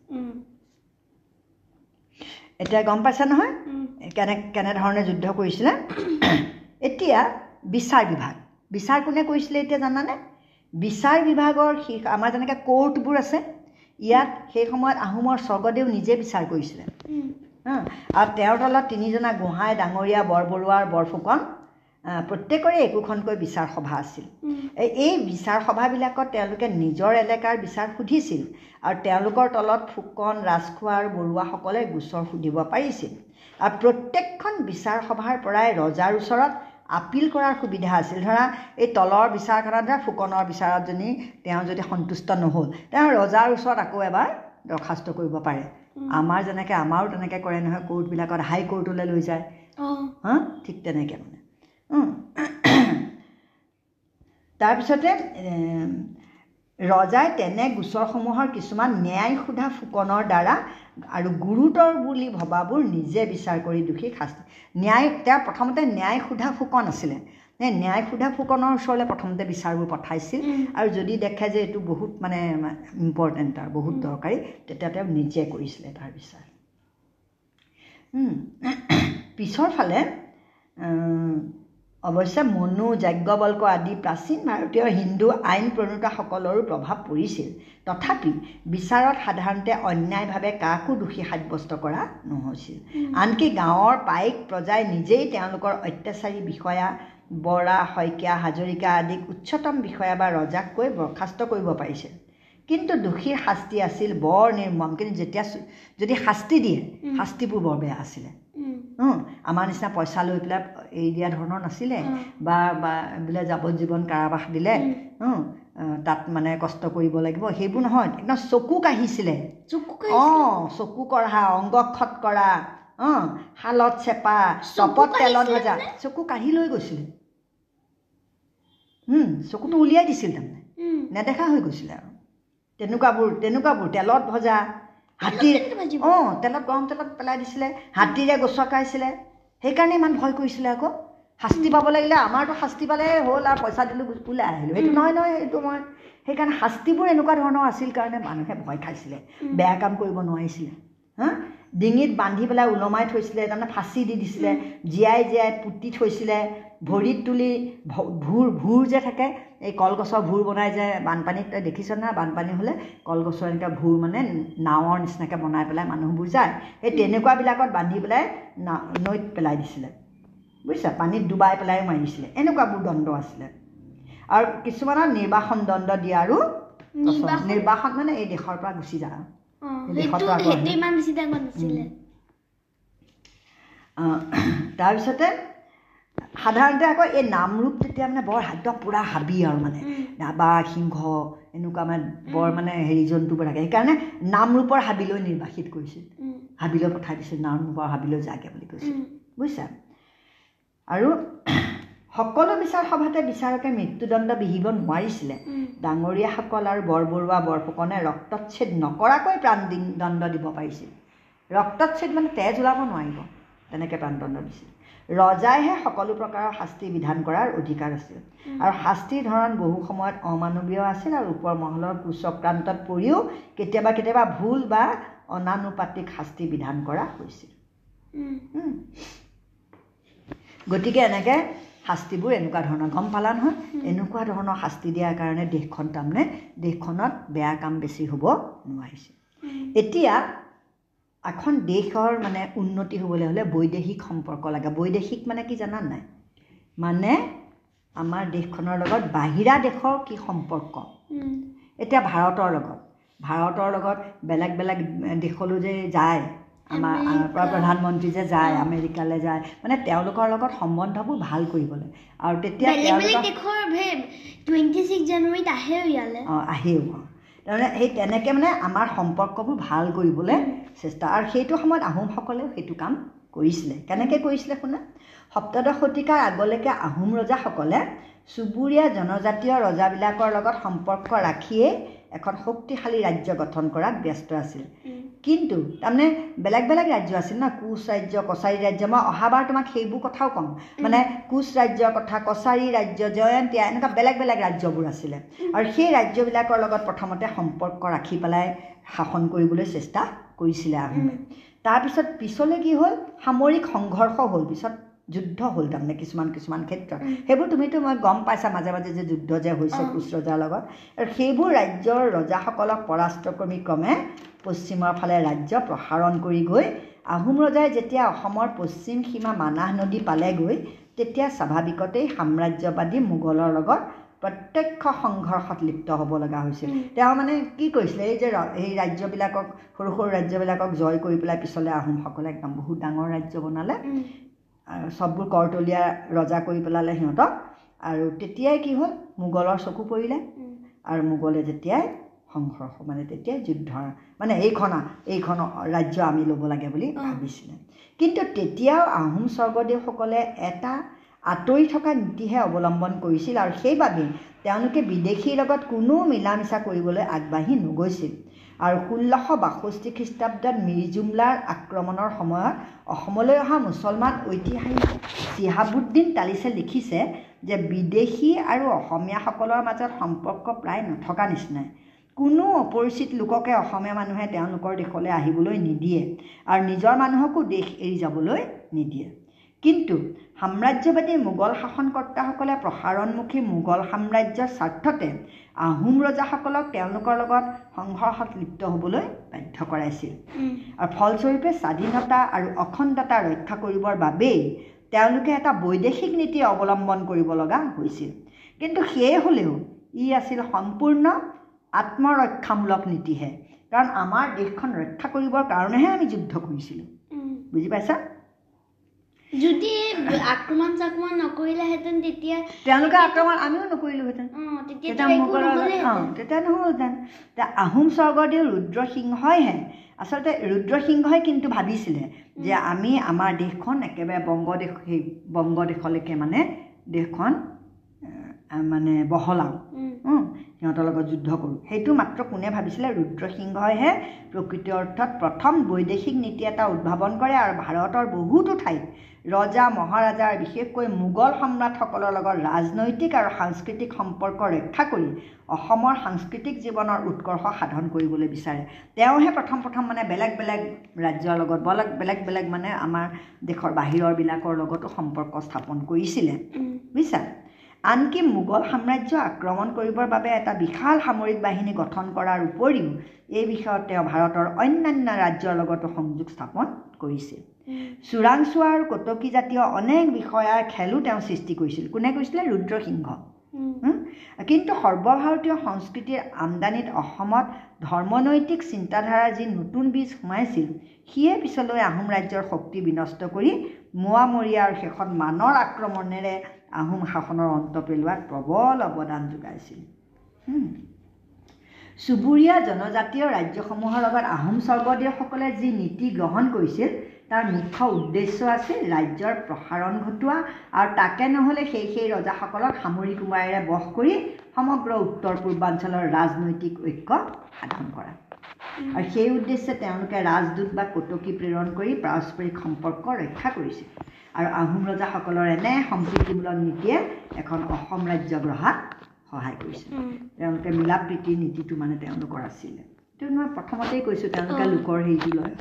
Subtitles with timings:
[2.64, 3.54] এতিয়া গম পাইছা নহয়?
[4.16, 5.72] কেনে কেনেধৰণে যুদ্ধ কৰিছিলে?
[6.88, 7.20] এতিয়া
[7.74, 8.34] বিচাৰ বিভাগ।
[8.72, 10.14] বিচাৰ কোনে কৰিছিলে এতিয়া জানানে?
[10.74, 13.40] বিচাৰ বিভাগৰ শীৰ্ষ আমাৰ যেনেকৈ কোৰ্টবোৰ আছে
[14.00, 16.84] ইয়াত সেই সময়ত আহোমৰ স্বৰ্গদেউ নিজে বিচাৰ কৰিছিলে।
[18.20, 21.40] আৰু তেওঁৰ তলত তিনিজনা গোহাঁই ডাঙৰীয়া বৰবৰুৱাৰ বৰফুকন
[22.06, 24.26] প্ৰত্যেকৰে একোখনকৈ বিচাৰ সভা আছিল
[25.08, 28.42] এই বিচাৰ সভাবিলাকত তেওঁলোকে নিজৰ এলেকাৰ বিচাৰ সুধিছিল
[28.88, 33.12] আৰু তেওঁলোকৰ তলত ফুকন ৰাজখোৱা আৰু বৰুৱাসকলে গোচৰ সুধিব পাৰিছিল।
[33.60, 36.52] আৰু প্ৰত্যেকখন বিচাৰ সভাৰ পৰাই ৰজাৰ ওচৰত
[37.00, 38.46] আপিল কৰাৰ সুবিধা আছিল। ধৰা
[38.82, 41.10] এই তলৰ বিচাৰখনত ধৰা ফুকনৰ বিচাৰত যদি
[41.46, 44.34] তেওঁ যদি সন্তুষ্ট নহ'ল তেওঁ ৰজাৰ ওচৰত আকৌ এবাৰ
[44.72, 45.64] দৰখাস্ত কৰিব পাৰে।
[46.20, 49.44] আমাৰ যেনেকৈ আমাৰো তেনেকৈ কৰে নহয় কোৰ্টবিলাকত হাই কোৰ্টলৈ লৈ যায়।
[50.26, 50.34] হা?
[50.66, 51.41] ঠিক তেনেকৈ মানে।
[54.62, 55.10] তাৰপিছতে
[56.80, 60.56] ৰজাই তেনে গোচৰসমূহৰ কিছুমান ন্যায় সোধা ফুকনৰ দ্বাৰা
[61.18, 64.42] আৰু গুৰুতৰ বুলি ভবাবোৰ নিজে বিচাৰ কৰি দোষীক শাস্তি
[64.76, 67.18] ন্যায় তেওঁ প্ৰথমতে ন্যায় সোধা ফুকন আছিলে।
[67.82, 70.42] ন্যায় সোধা ফুকনৰ ওচৰলৈ প্ৰথমতে বিচাৰবোৰ পঠাইছিল
[70.80, 72.40] আৰু যদি দেখে যে এইটো বহুত মানে
[73.06, 74.38] ইম্পৰ্টেণ্ট আৰু বহুত দৰকাৰী
[74.68, 76.44] তেতিয়া তেওঁ নিজে কৰিছিলে তাৰ বিচাৰ।
[79.38, 80.00] পিছৰ ফালে
[82.04, 87.50] অৱশ্যে মনু যাজ্ঞবল্ক আদি প্ৰাচীন ভাৰতীয় হিন্দু আইন প্ৰণেতাসকলৰো প্ৰভাৱ পৰিছিল।
[87.88, 88.32] তথাপি
[88.74, 92.02] বিচাৰত সাধাৰণতে অন্যায়ভাৱে কাকো দোষী সাব্যস্ত কৰা
[92.32, 92.78] নহৈছিল।
[93.24, 96.88] আনকি গাঁৱৰ পাইক প্ৰজাই নিজেই তেওঁলোকৰ অত্যাচাৰী বিষয়া
[97.46, 102.12] বৰা শইকীয়া হাজৰিকা আদিক উচ্চতম বিষয়া বা ৰজাক কৈ বৰ্খাস্ত কৰিব পাৰিছিল।
[102.70, 105.44] কিন্তু দোষীৰ শাস্তি আছিল বৰ নিৰ্মম। কিন্তু যেতিয়া
[106.00, 106.80] যদি শাস্তি দিয়ে।
[107.18, 108.30] শাস্তিবোৰ বৰ বেয়া আছিলে।
[109.46, 112.00] আমাৰ নিচিনা পইচা লৈ পেলাই এৰি দিয়া ধৰণৰ নাছিলে।
[112.42, 114.76] বা বা বোলে যাৱজ্জীৱন কাৰাবাস দিলে।
[116.06, 119.36] তাত মানে কষ্ট কৰিব লাগিব। সেইবোৰ নহয় একদম চকু কাঢ়িছিলে
[119.68, 122.48] চকু অঁ চকু কঢ়া অংগক্ষত কৰা
[123.06, 123.22] অঁ
[123.58, 124.38] শালত চেপা
[124.72, 127.04] চপত তেলত ভজা চকু কাঢ়ি লৈ গৈছিলে।
[129.52, 130.60] চকুটো উলিয়াই দিছিল তাৰমানে।
[131.12, 132.10] নেদেখা হৈ গৈছিলে আৰু।
[132.80, 134.56] তেনেকুৱাবোৰ তেনেকুৱাবোৰ তেলত ভজা
[135.22, 136.02] ভাজিব?
[136.04, 139.10] অঁ তেলত গৰম তেলত পেলাই দিছিলে হাতীৰে গছকাইছিলে
[139.64, 140.90] সেইকাৰণে ইমান ভয় কৰিছিলে আকৌ
[141.42, 145.34] শাস্তি পাব লাগিলে আমাৰতো শাস্তি পালে হ'ল আৰু পইচা দিলোঁ ওলাই আহিলোঁ সেইটো নহয় নহয়
[145.38, 145.80] সেইটো মই
[146.28, 149.18] সেইকাৰণে শাস্তিবোৰ এনেকুৱা ধৰণৰ আছিল কাৰণে মানুহে ভয় খাইছিলে।
[149.58, 150.72] বেয়া কাম কৰিব নোৱাৰিছিলে
[151.18, 151.30] হা
[151.74, 154.52] ডিঙিত বান্ধি পেলাই ওলমাই থৈছিলে তাৰমানে ফাঁচি দি দিছিলে
[154.92, 156.38] জীয়াই জীয়াই পুতি থৈছিলে
[156.90, 157.52] ভৰিত তুলি
[158.24, 159.28] ভূৰ ভূৰ যে থাকে
[159.68, 162.74] এই কলগছৰ ভূৰ বনাই যে বানপানীত তই দেখিছ না বানপানী হ'লে
[163.08, 164.20] কলগছৰ এনেকৈ ভূৰ মানে
[164.68, 166.52] নাৱৰ নিচিনাকৈ বনাই পেলাই মানুহবোৰ যায়।
[166.82, 168.24] সেই তেনেকুৱাবিলাকত বান্ধি পেলাই
[168.66, 168.74] না
[169.06, 169.90] নৈত পেলাই দিছিলে।
[170.66, 170.90] বুজিছা?
[171.00, 173.48] পানীত ডুবাই পেলাই মাৰিছিলে এনেকুৱাবোৰ দণ্ড আছিলে।
[174.36, 176.38] আৰু কিছুমানৰ নিৰ্বাসন দণ্ড দিয়াৰো
[177.06, 177.46] নিৰ্বাসন?
[177.50, 179.12] নিৰ্বাসন মানে এই দেশৰ পৰা গুচি যা
[184.78, 185.28] তাৰপিছতে
[186.38, 189.82] সাধাৰণতে আকৌ এই নামৰূপ তেতিয়া মানে বৰ একদম পূৰা হাবি আৰু মানে।
[190.38, 190.98] বাঘ সিংহ
[191.54, 193.94] এনেকুৱা মানে বৰ মানে হেৰি জন্তুবোৰ থাকে। সেইকাৰণে
[194.32, 196.04] নামৰূপৰ হাবিলৈ নিৰ্বাসিত কৰিছিল।
[196.60, 198.98] হাবিলৈ পঠাই দিছিল নামৰূপৰ হাবিলৈ যাগে বুলি কৈছিল।
[199.38, 199.66] বুজিছা?
[200.88, 201.10] আৰু
[202.14, 205.36] সকলো বিচাৰ সভাতে বিচাৰকে মৃত্যুদণ্ড বিহিব নোৱাৰিছিলে।
[205.84, 210.90] ডাঙৰীয়াসকল আৰু বৰবৰুৱা বৰফুকনে ৰক্তচ্ছেদ নকৰাকৈ প্ৰাণ দি- দণ্ড দিব পাৰিছিল।
[211.52, 213.18] ৰক্তচ্ছেদ মানে তেজ ওলাব নোৱাৰিব
[213.72, 214.68] তেনেকৈ প্ৰাণদণ্ড দিছিল।
[215.10, 218.18] ৰজাইহে সকলো প্ৰকাৰৰ শাস্তি বিধান কৰাৰ অধিকাৰ আছিল।
[218.64, 223.18] আৰু শাস্তিৰ ধৰণ বহু সময়ত অমানৱীয় আছিল আৰু ওপৰ মহলৰ কুচক্ৰান্তত পৰিও
[223.58, 224.84] কেতিয়াবা কেতিয়াবা ভুল বা
[225.38, 227.52] অনানুপাতিক শাস্তি বিধান কৰা হৈছিল।
[230.68, 231.40] গতিকে এনেকৈ
[231.86, 233.56] শাস্তিবোৰ এনেকুৱা ধৰণৰ গম পালা নহয়।
[233.92, 236.24] এনেকুৱা ধৰণৰ শাস্তি দিয়াৰ কাৰণে দেশখন তাৰমানে
[236.58, 238.24] দেশখনত বেয়া কাম বেছি হ'ব
[238.68, 240.14] নোৱাৰিছিল উম, এতিয়া
[241.24, 246.02] এখন দেশৰ মানে উন্নতি হ'বলৈ হ'লে বৈদেশিক সম্পৰ্ক লাগে। বৈদেশিক মানে কি জানা নাই?
[246.78, 247.12] মানে
[247.96, 250.76] আমাৰ দেশখনৰ লগত বাহিৰা দেশৰ কি সম্পৰ্ক?
[251.80, 252.80] এতিয়া ভাৰতৰ লগত।
[253.20, 254.80] ভাৰতৰ লগত বেলেগ বেলেগ
[255.20, 256.22] দেশলৈ যে যায়
[256.72, 261.88] আমাৰ আমাৰ। প্ৰধানমন্ত্ৰী যে যায়। আমেৰিকালৈ যায় মানে তেওঁলোকৰ লগত সম্বন্ধবোৰ ভাল কৰিবলৈ
[262.20, 262.72] আৰু তেতিয়া
[266.28, 266.82] অঁ আহেও
[267.46, 270.38] তাৰমানে সেই তেনেকৈ মানে আমাৰ সম্পৰ্কবোৰ ভাল কৰিবলৈ
[270.82, 272.94] চেষ্টা আৰু সেইটো সময়ত আহোমসকলেও সেইটো কাম
[273.34, 274.80] কৰিছিলে কেনেকৈ কৰিছিলে শুনা
[275.34, 277.80] সপ্তদশ শতিকাৰ আগলৈকে আহোম ৰজাসকলে
[278.30, 281.74] চুবুৰীয়া জনজাতীয় ৰজাবিলাকৰ লগত সম্পৰ্ক ৰাখিয়েই
[282.18, 284.64] এখন শক্তিশালী ৰাজ্য গঠন কৰাত ব্যস্ত আছিল।
[285.26, 286.06] কিন্তু তাৰমানে
[286.46, 290.48] বেলেগ বেলেগ ৰাজ্য আছিল ন কোচ ৰাজ্য কছাৰী ৰাজ্য মই অহাবাৰ তোমাক সেইবোৰ কথাও ক'ম।
[290.84, 291.00] মানে
[291.32, 295.18] কোচ ৰাজ্যৰ কথা কছাৰী ৰাজ্য জয়ন্তীয়া এনেকুৱা বেলেগ বেলেগ ৰাজ্যবোৰ আছিলে।
[295.56, 298.48] আৰু সেই ৰাজ্যবিলাকৰ লগত প্ৰথমতে সম্পৰ্ক ৰাখি পেলাই
[298.96, 300.02] শাসন কৰিবলৈ চেষ্টা
[300.40, 301.14] কৰিছিলে আহোমে
[301.66, 302.94] তাৰপিছত পিছলৈ কি হ'ল?
[303.24, 304.74] সামৰিক সংঘৰ্ষ হ'ল। পিছত
[305.14, 309.30] যুদ্ধ হ'ল তাৰমানে কিছুমান কিছুমান ক্ষেত্ৰত। সেইবোৰ তুমিতো মই গম পাইছা মাজে মাজে যে যুদ্ধ
[309.46, 310.64] যে হৈছে। কোচ ৰজাৰ লগত
[311.00, 313.92] আৰু সেইবোৰ ৰাজ্যৰ ৰজাসকলক পৰাস্ত কৰি ক্ৰমে
[314.46, 316.66] পশ্চিমৰ ফালে ৰাজ্য প্ৰসাৰণ কৰি গৈ
[317.16, 320.56] আহোম ৰজাই যেতিয়া অসমৰ পশ্চিম সীমা মানাহ নদী পালেগৈ
[320.98, 323.82] তেতিয়া স্বাভাৱিকতেই সাম্ৰাজ্যবাদী মোগলৰ লগত
[324.24, 328.28] প্ৰত্যক্ষ সংঘৰ্ষত লিপ্ত হ'ব লগা হৈছিল। তেওঁ মানে কি কৰিছিলে এই যে
[328.64, 333.76] এই ৰাজ্যবিলাকক সৰু সৰু ৰাজ্যবিলাকক জয় কৰি পেলাই পিছলৈ আহোমসকলে একদম বহুত ডাঙৰ ৰাজ্য বনালে
[334.98, 335.84] চববোৰ কৰতলীয়া
[336.18, 337.32] ৰজা কৰি পেলালে সিহঁতক।
[337.84, 338.92] আৰু তেতিয়াই কি হ'ল?
[339.20, 340.18] মোগলৰ চকু পৰিলে।
[340.92, 341.86] আৰু মোগলে যেতিয়াই
[342.34, 343.88] সংঘৰ্ষ মানে তেতিয়াই যুদ্ধৰ
[344.20, 344.72] মানে এইখন
[345.16, 345.38] এইখন
[345.76, 347.56] ৰাজ্য আমি ল'ব লাগে বুলি। ভাবিছিলে।
[348.00, 350.74] কিন্তু তেতিয়াও আহোম স্বৰ্গদেউসকলে এটা
[351.24, 354.10] আঁতৰি থকা নীতিহে অৱলম্বন কৰিছিল। আৰু সেইবাবেই
[354.44, 358.12] তেওঁলোকে বিদেশীৰ লগত কোনো মিলা মিছা কৰিবলৈ আগবাঢ়ি নগৈছিল।
[358.66, 362.56] আৰু ষোল্লশ বাষষ্ঠি খ্ৰীষ্টাব্দত মিৰ্জুমলাৰ আক্ৰমণৰ সময়ত
[362.96, 364.90] অসমলৈ অহা মুছলমান ঐতিহাসিক
[365.36, 367.00] চিহাবুদ্দিন তালিছে লিখিছে
[367.48, 371.68] যে বিদেশী আৰু অসমীয়াসকলৰ মাজত সম্পৰ্ক প্ৰায় নথকা নিচিনাই।
[372.18, 376.02] কোনো অপৰিচিত লোককে অসমীয়া মানুহে তেওঁলোকৰ দেশলৈ আহিবলৈ নিদিয়ে
[376.52, 378.42] আৰু নিজৰ মানুহকো দেশ এৰি যাবলৈ
[378.78, 379.08] নিদিয়ে।
[379.64, 379.96] কিন্তু
[380.42, 385.10] সাম্ৰাজ্যবাদী মোগল শাসনকৰ্তাসকলে প্ৰসাৰণমুখী মোগল সাম্ৰাজ্যৰ স্বাৰ্থতে
[385.66, 390.14] আহোম ৰজাসকলক তেওঁলোকৰ লগত সংঘৰ্ষত লিপ্ত হ'বলৈ বাধ্য কৰাইছিল।
[390.82, 394.40] আৰু ফলস্বৰূপে স্বাধীনতা আৰু অখণ্ডতা ৰক্ষা কৰিবৰ বাবেই
[394.94, 398.12] তেওঁলোকে এটা বৈদেশিক নীতি অৱলম্বন কৰিব লগা হৈছিল।
[398.62, 399.54] কিন্তু সেয়ে হ'লেও
[400.04, 401.06] ই আছিল সম্পূৰ্ণ
[401.74, 403.32] আত্মৰক্ষামূলক নীতিহে।
[403.72, 406.88] কাৰণ আমাৰ দেশখন ৰক্ষা কৰিবৰ কাৰণেহে আমি যুদ্ধ কৰিছিলোঁ।
[407.54, 407.96] বুজি পাইছা?
[409.34, 409.72] যদি
[410.34, 414.28] আক্ৰমণ চাক্ৰমণ নকৰিলেহেঁতেন তেতিয়া তেওঁলোকে আক্ৰমণ আমিও নকৰিলোহেঁতেন।
[416.18, 416.92] তেতিয়া নহ'লেহেঁতেন।
[417.66, 419.56] আহোম স্বৰ্গদেউ ৰুদ্ৰসিংহইহে
[419.98, 422.04] আচলতে ৰুদ্ৰসিংহই কিন্তু ভাবিছিলে
[422.38, 425.00] যে আমি আমাৰ দেশখন একেবাৰে বংগদেশ সেই
[425.34, 426.40] বংগদেশলৈকে মানে
[426.96, 427.32] দেশখন
[428.72, 429.56] মানে বহলাওঁ।
[430.58, 432.88] সিহঁতৰ লগত যুদ্ধ কৰোঁ। সেইটো মাত্ৰ কোনে ভাবিছিলে?
[432.98, 433.92] ৰুদ্ৰসিংহইহে
[434.32, 438.84] প্ৰকৃত অৰ্থত প্ৰথম বৈদেশিক নীতি এটা উদ্ভাৱন কৰে আৰু ভাৰতৰ বহুতো ঠাইত
[439.26, 445.10] ৰজা মহাৰাজা আৰু বিশেষকৈ মোগল সম্ৰাটসকলৰ লগত ৰাজনৈতিক আৰু সাংস্কৃতিক সম্পৰ্ক ৰক্ষা কৰি
[445.58, 448.64] অসমৰ সাংস্কৃতিক জীৱনৰ উৎকৰ্ষ সাধন কৰিবলৈ বিচাৰে।
[448.96, 450.62] তেওঁহে প্ৰথম প্ৰথম মানে বেলেগ বেলেগ
[451.06, 453.06] ৰাজ্যৰ লগত বেলেগ বেলেগ বেলেগ মানে আমাৰ
[453.52, 456.34] দেশৰ বাহিৰৰবিলাকৰ লগতো সম্পৰ্ক স্থাপন কৰিছিলে।
[456.96, 457.22] বুজিছা?
[457.84, 462.90] আনকি মোগল সাম্ৰাজ্য আক্ৰমণ কৰিবৰ বাবে এটা বিশাল সামৰিক বাহিনী গঠন কৰাৰ উপৰিও
[463.38, 466.66] এই বিষয়ত তেওঁ ভাৰতৰ অন্যান্য ৰাজ্যৰ লগতো সংযোগ স্থাপন
[467.00, 467.51] কৰিছিল
[468.10, 473.08] চোৰাংচোৱা আৰু কটকী জাতীয় অনেক বিষয়াৰ খেলো তেওঁ সৃষ্টি কৰিছিল। কোনে কৰিছিলে ৰুদ্ৰসিংহ?
[474.50, 477.46] কিন্তু সৰ্বভাৰতীয় সংস্কৃতিৰ আমদানিত অসমত
[477.88, 480.68] ধৰ্মনৈতিক চিন্তাধাৰাৰ যি নতুন বীজ সোমাইছিল
[481.12, 483.52] সিয়ে পিছলৈ আহোম ৰাজ্যৰ শক্তি বিনষ্ট কৰি
[484.04, 486.36] মোৱামৰীয়া আৰু শেষত মানৰ আক্ৰমণেৰে
[486.82, 489.80] আহোম শাসনৰ অন্ত পেলোৱাত প্ৰবল অৱদান যোগাইছিল।
[492.00, 496.90] চুবুৰীয়া জনজাতীয় ৰাজ্যসমূহৰ লগত আহোম স্বৰ্গদেউসকলে যি নীতি গ্ৰহণ কৰিছিল
[497.32, 500.38] তাৰ মুখ্য উদ্দেশ্য আছিল ৰাজ্যৰ প্ৰসাৰণ ঘটোৱা
[500.74, 504.14] আৰু তাকে নহ'লে সেই সেই ৰজাসকলক সামৰিক উপায়েৰে বশ কৰি
[504.56, 507.22] সমগ্ৰ উত্তৰ পূৰ্বাঞ্চলৰ ৰাজনৈতিক ঐক্য
[507.58, 508.14] সাধন কৰা।
[508.92, 513.90] আৰু সেই উদ্দেশ্যে তেওঁলোকে ৰাজদূত বা কটকী প্ৰেৰণ কৰি পাৰস্পৰিক সম্পৰ্ক ৰক্ষা কৰিছিল।
[514.36, 516.98] আৰু আহোম ৰজাসকলৰ এনে সম্প্ৰীতিমূলক নীতিয়ে
[517.42, 518.78] এখন অসম ৰাজ্য গঢ়াত
[519.30, 519.90] সহায় কৰিছিল
[520.38, 522.82] তেওঁলোকে মিলা প্ৰীতিৰ নীতিটো মানে তেওঁলোকৰ আছিলে।
[523.20, 525.54] এইটো মই প্ৰথমতেই কৈছোঁ তেওঁলোকে। লোকৰ হেৰিটো লয়।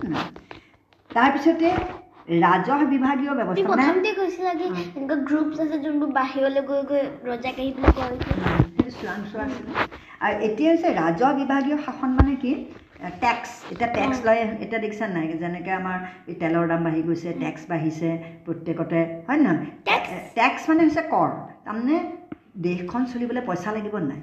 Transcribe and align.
তাৰপিছতে 1.10 1.68
ৰাজহ 2.40 2.78
বিভাগীয় 2.90 3.32
ব্যৱস্থা 3.38 3.68
মানে 3.70 3.84
প্ৰথমতে 3.84 4.10
কৈছিলা 4.16 4.52
কি 4.54 4.66
উম। 4.66 4.76
এনেকুৱা 4.92 5.16
গ্ৰুপছ 5.24 5.58
আছে 5.60 5.76
যোনবোৰ 5.80 6.10
বাহিৰলৈ 6.14 6.62
গৈ 6.66 6.82
গৈ 6.86 7.02
ৰজাক 7.24 7.56
আহি 7.56 7.70
পেলাই 7.76 7.92
কয় 7.94 8.16
যে, 8.18 8.32
সেইটো 8.68 8.90
চোৰাংচোৱা 8.96 9.42
আছিলে 9.46 9.72
আৰু 10.20 10.34
এতিয়া 10.46 10.70
হৈছে 10.70 10.88
ৰাজহ 10.94 11.30
বিভাগীয় 11.36 11.76
শাসন 11.84 12.10
মানে 12.16 12.34
কি 12.38 12.52
টেক্স 13.20 13.50
এতিয়া 13.72 13.88
টেক্স। 13.94 14.18
লয় 14.20 14.40
এতিয়া 14.64 14.80
দেখিছা 14.80 15.06
নাই 15.10 15.26
যেনেকৈ 15.40 15.72
আমাৰ 15.74 15.98
এই 16.26 16.34
তেলৰ 16.40 16.64
দাম 16.68 16.80
বাঢ়ি 16.84 17.02
গৈছে 17.04 17.28
টেক্স 17.38 17.62
বাঢ়িছে 17.68 18.08
প্ৰত্যেকতে 18.44 18.98
হয় 19.26 19.38
নে 19.38 19.44
নহয়? 19.48 19.70
টেক্স 20.36 20.62
মানে 20.68 20.82
হৈছে 20.84 21.02
কৰ 21.08 21.28
তাৰমানে 21.64 21.96
দেশখন 22.64 23.02
চলিবলৈ 23.10 23.42
পইচা 23.46 23.70
লাগিব 23.76 23.96
নাই? 24.04 24.20